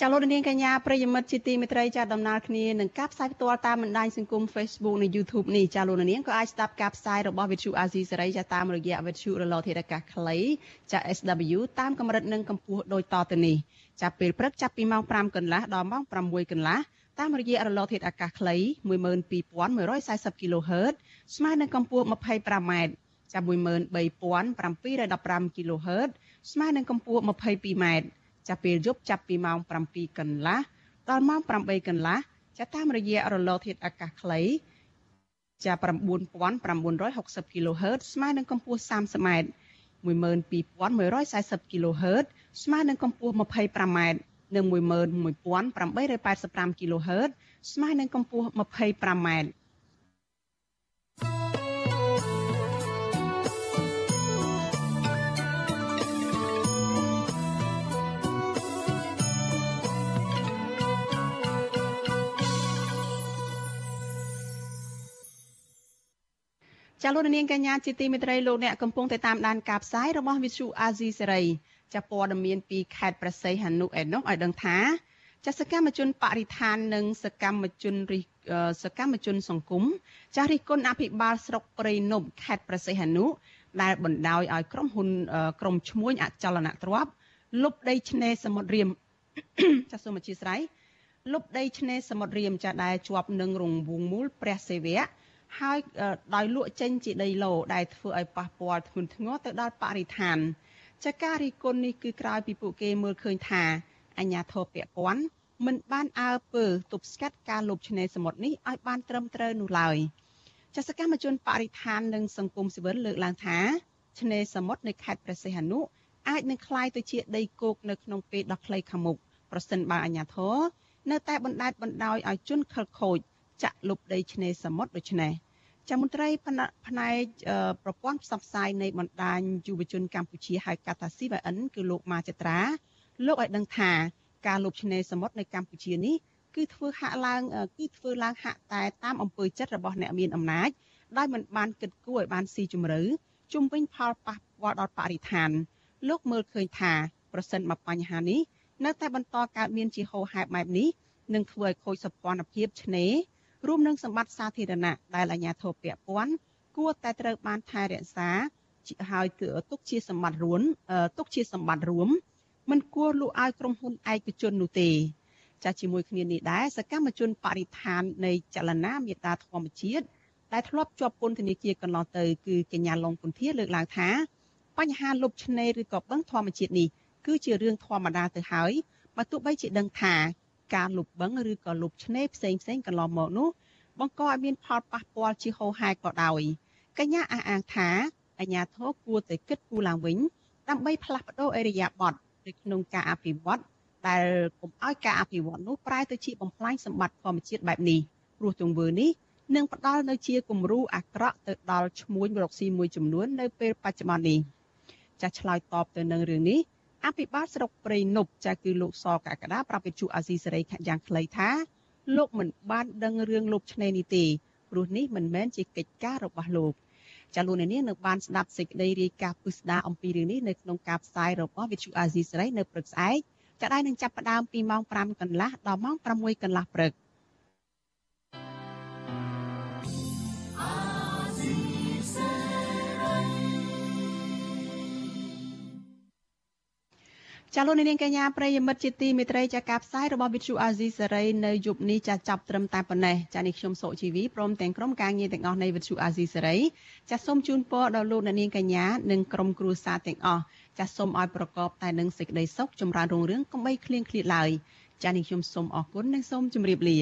[0.00, 10.38] ចាលោកនាងកញ្ញាប្រិយមិត្តជាទីមេត្រីចាដំណើរគ្នានឹងការផ្សាយផ្ទាល់តាមបណ្ដាញសង្គម Facebook និង YouTube នេះចាលោកនាងក៏អាចស្ដាប់ការផ្សាយរបស់ Vithu Azizi សេរីចាតាមរយៈ Vithu រលកធាតុអាកាសខ្លី
[10.92, 13.56] ចា SW តាមកម្រិតនិងកម្ពស់ដូចតទៅនេះ
[14.02, 16.12] ចាពេលព្រឹកចាប់ពីម៉ោង5កន្លះដល់ម៉ោង6
[16.52, 16.78] កន្លះ
[17.18, 18.56] តាមរយៈរលកធាតុអាកាសខ្លី
[18.88, 20.94] 12140 kHz
[21.36, 22.72] ស្មើនឹងកម្ពស់ 25m
[23.32, 23.52] ចាប់13715
[25.56, 26.10] kHz
[26.52, 27.84] ស្មើនឹងកម្ពស់ 22m
[28.48, 30.60] ចាប់ពេលយប់ចាប់ពីម៉ោង7កន្លះ
[31.08, 32.18] ដល់ម៉ោង8កន្លះ
[32.58, 34.40] ចាប់តាមរយៈរលកធាតុអាកាសខ្លី
[35.66, 39.28] ចាប់9960 kHz ស្មើនឹងកម្ពស់ 30m
[40.04, 42.24] 12140 kHz
[42.62, 43.98] ស្មើនឹងកម្ពស់ 25m
[44.54, 47.30] និង11885 kHz
[47.72, 49.28] ស្មើនឹងកម្ពស់ 25m
[67.06, 71.42] ចាលោកនាងកញ្ញាជាទីមេត្រីលោកអ្នកកំពុងតែតាមដានការផ្សាយរបស់វិទ្យុអាស៊ីសេរី
[71.94, 74.78] ចាព័ត៌មានពីខេត្តប្រស័យហនុឯនោះឲ្យដឹងថា
[75.46, 78.24] ចាសកម្មជនបរិស្ថាននិងសកម្មជនរិះ
[78.82, 79.84] សកម្មជនសង្គម
[80.36, 83.24] ចាស់រិះគន់អភិបាលស្រុកព្រៃនប់ខេត្តប្រស័យហនុ
[83.82, 85.08] ដែលបណ្ដោយឲ្យក្រុមហ៊ុន
[85.60, 87.12] ក្រុមឈ្មួញអចលនទ្រព្យ
[87.62, 88.88] លុបដីឆ្នេរសមុទ្ររៀម
[89.90, 90.60] ចាសសូមអធិស្ឋាន
[91.32, 95.04] លុបដីឆ្នេរសមុទ្ររៀមចាស់ដែលជាប់នឹងរង្វង់មូលព្រះសេវៈ
[95.59, 95.77] ហើយ
[96.35, 100.37] ដោយលក់ចេញជាដីឡូដែលធ្វើឲ្យប៉ះពាល់ធ្ងន់ធ្ងរទៅដល់បរិស្ថាន
[101.05, 103.63] ចាការរីគុណនេះគឺក្រោយពីពួកគេមើលឃើញថា
[104.19, 105.21] អញ្ញាធរពពាន់
[105.65, 109.97] មិនបានអើពើទប់ស្កាត់ការលុបឆ្នេរសមុទ្រនេះឲ្យបានត្រឹមត្រូវនោះឡើយ
[110.75, 113.57] ចាសកម្មជនបរិស្ថាននិងសង្គមស៊ីវិលលើកឡើងថា
[114.19, 115.79] ឆ្នេរសមុទ្រនៅខេត្តព្រះសីហនុ
[116.29, 119.17] អាចនឹងคล้ายទៅជាដីគោកនៅក្នុងពេលដ៏ខ្លីខាងមុខ
[119.51, 120.57] ប្រសិនបើអាជ្ញាធរ
[121.11, 123.19] នៅតែបណ្ដេតបណ្ដោយឲ្យជនខិលខូច
[123.62, 125.32] ចាក់លុបដីឆ្នេរសមុទ្រដូច្នេះ
[125.88, 127.22] ចាំមន្ត្រីផ្នែក
[127.84, 132.58] ប្រព័ន្ធផ្សព្វផ្សាយនៃបណ្ដាញយុវជនកម្ពុជាហៅកាត់ថា CVN គឺលោកម៉ាចត្រា
[133.26, 133.90] លោកឲ្យដឹងថា
[134.46, 136.16] ការលុបឆ្នេរសមុទ្រនៅកម្ពុជានេះ
[136.54, 137.42] គឺធ្វើហាក់ឡើង
[137.78, 140.70] គឺធ្វើឡើងហាក់តែតាមអំពើចិត្តរបស់អ្នកមានអំណាច
[141.16, 143.00] ដោយមិនបានគិតគូរឲ្យបានស៊ីជម្រៅ
[143.52, 145.50] ជុំវិញផលប៉ះពាល់ដល់បរិស្ថាន
[146.08, 146.92] លោកមើលឃើញថា
[147.32, 148.40] ប្រសិនបើបញ្ហានេះ
[148.84, 150.88] នៅតែបន្តកើតមានជាហូរហែបបែបនេះ
[151.34, 153.12] នឹងធ្វើឲ្យខូចសោភ័ណភាពឆ្នេរ
[153.68, 156.34] រួមនឹងសម្បត្តិសាធារណៈដែលអាជ្ញាធរពាក់ព័ន្ធ
[156.76, 158.30] គួរតែត្រូវបានថែរក្សា
[159.10, 160.60] ហើយគឺទុកជាសម្បត្តិរួម
[161.18, 162.08] ទុកជាសម្បត្តិរួម
[162.70, 164.90] មិនគួរលក់ឲ្យក្រុមហ៊ុនឯកជននោះទេ
[165.62, 170.04] ចាស់ជាមួយគ្នានេះដែរសកម្មជនបរិស្ថាននៃចលនាមេតាធម្មជាតិ
[170.52, 174.08] ដែលធ្លាប់ជាប់ពន្ធនាគារកន្លងទៅគឺកញ្ញាឡុងពុនធាលើកឡើងថា
[174.78, 176.88] បញ្ហាលុបឆ្នេរឬក៏បឹងធម្មជាតិនេះ
[177.26, 178.72] គឺជារឿងធម្មតាទៅហើយ
[179.16, 180.14] បើទោះបីជាដឹងថា
[180.74, 183.48] ការលុបបឹងឬក៏លុបឆ្នេរផ្សេងផ្សេងកន្លងមកនោះ
[183.98, 186.42] បង្កឲ្យមានផលប៉ះពាល់ជាហូរហែក៏ដោយ
[186.98, 187.88] កញ្ញាអះអាងថា
[188.40, 190.18] អាញាធរគួរតែគិតគូរឡើងវិញ
[190.68, 193.60] ដើម្បីផ្លាស់ប្ដូរអរិយាប័ត្រនៅក្នុងការអភិវឌ្ឍ
[194.08, 194.24] ដែល
[194.60, 198.00] កុំឲ្យការអភិវឌ្ឍនោះប្រែទៅជាបំផ្លាញសម្បត្តិធម្មជាតិបែបនេះ
[198.38, 199.10] ព្រោះទង្វើនេះ
[199.54, 204.38] នឹងផ្ដល់នៅជាគំរូអាក្រក់ទៅដល់ឈ្មួញរកស៊ីមួយចំនួននៅពេលបច្ចុប្បន្ននេះ
[205.20, 206.58] ចាស់ឆ្លើយតបទៅនឹងរឿងនេះ
[207.06, 211.50] អភិបាលស្រុកព្រៃនប់ចាគឺលោកសកកដាប្រាប់វិទ្យុអាស៊ីសេរីយ៉ាងខ្លីថា
[212.16, 214.24] លោកមិនបានដឹងរឿងលោកឆ្នេរនេះទេ
[214.70, 216.74] ព្រោះនេះមិនមែនជាកិច្ចការរបស់លោក
[217.34, 223.18] ចាលោកអ្នកនាងនៅបានស្ដាប់សេចក្តីរាយការណ៍ពិស្ដារអំពីរឿងនេះនៅក្នុងការផ្សាយរបស់វិទ្យុអាស៊ីសេរីនៅព្រឹកស្អែក
[223.60, 226.92] ចាដែលនឹងចាប់ផ្ដើមពីម៉ោង5កន្លះដល់ម៉ោង6កន្លះព្រឹក
[237.56, 246.56] ចាលោកនាងកញ្ញាប្រិយមិត្តជាទីមេត្រីចាការផ្សាយរបស់វិទ្យុអាស៊ីសេរីនៅយប់នេះចាចាប់ត្រឹមតែប៉ុណ្ណេះចានេះខ្ញុំសុជីវីព្រមទាំងក្រុមការងារទាំងអស់នៃវិទ្យុអាស៊ីសេរី
[247.10, 250.42] ចាសូមជូនពរដល់លោកនាងកញ្ញានិងក្រុមគ្រួសារទាំងអស់
[250.78, 254.50] ចាសូមឲ្យប្រកបតែនឹងសេចក្តីសុខចម្រើនរុងរឿងកុំបីឃ្លៀងឃ្លាតឡើយ
[255.02, 256.98] ចានេះខ្ញុំសូមអរគុណនិងសូមជម្រាបលា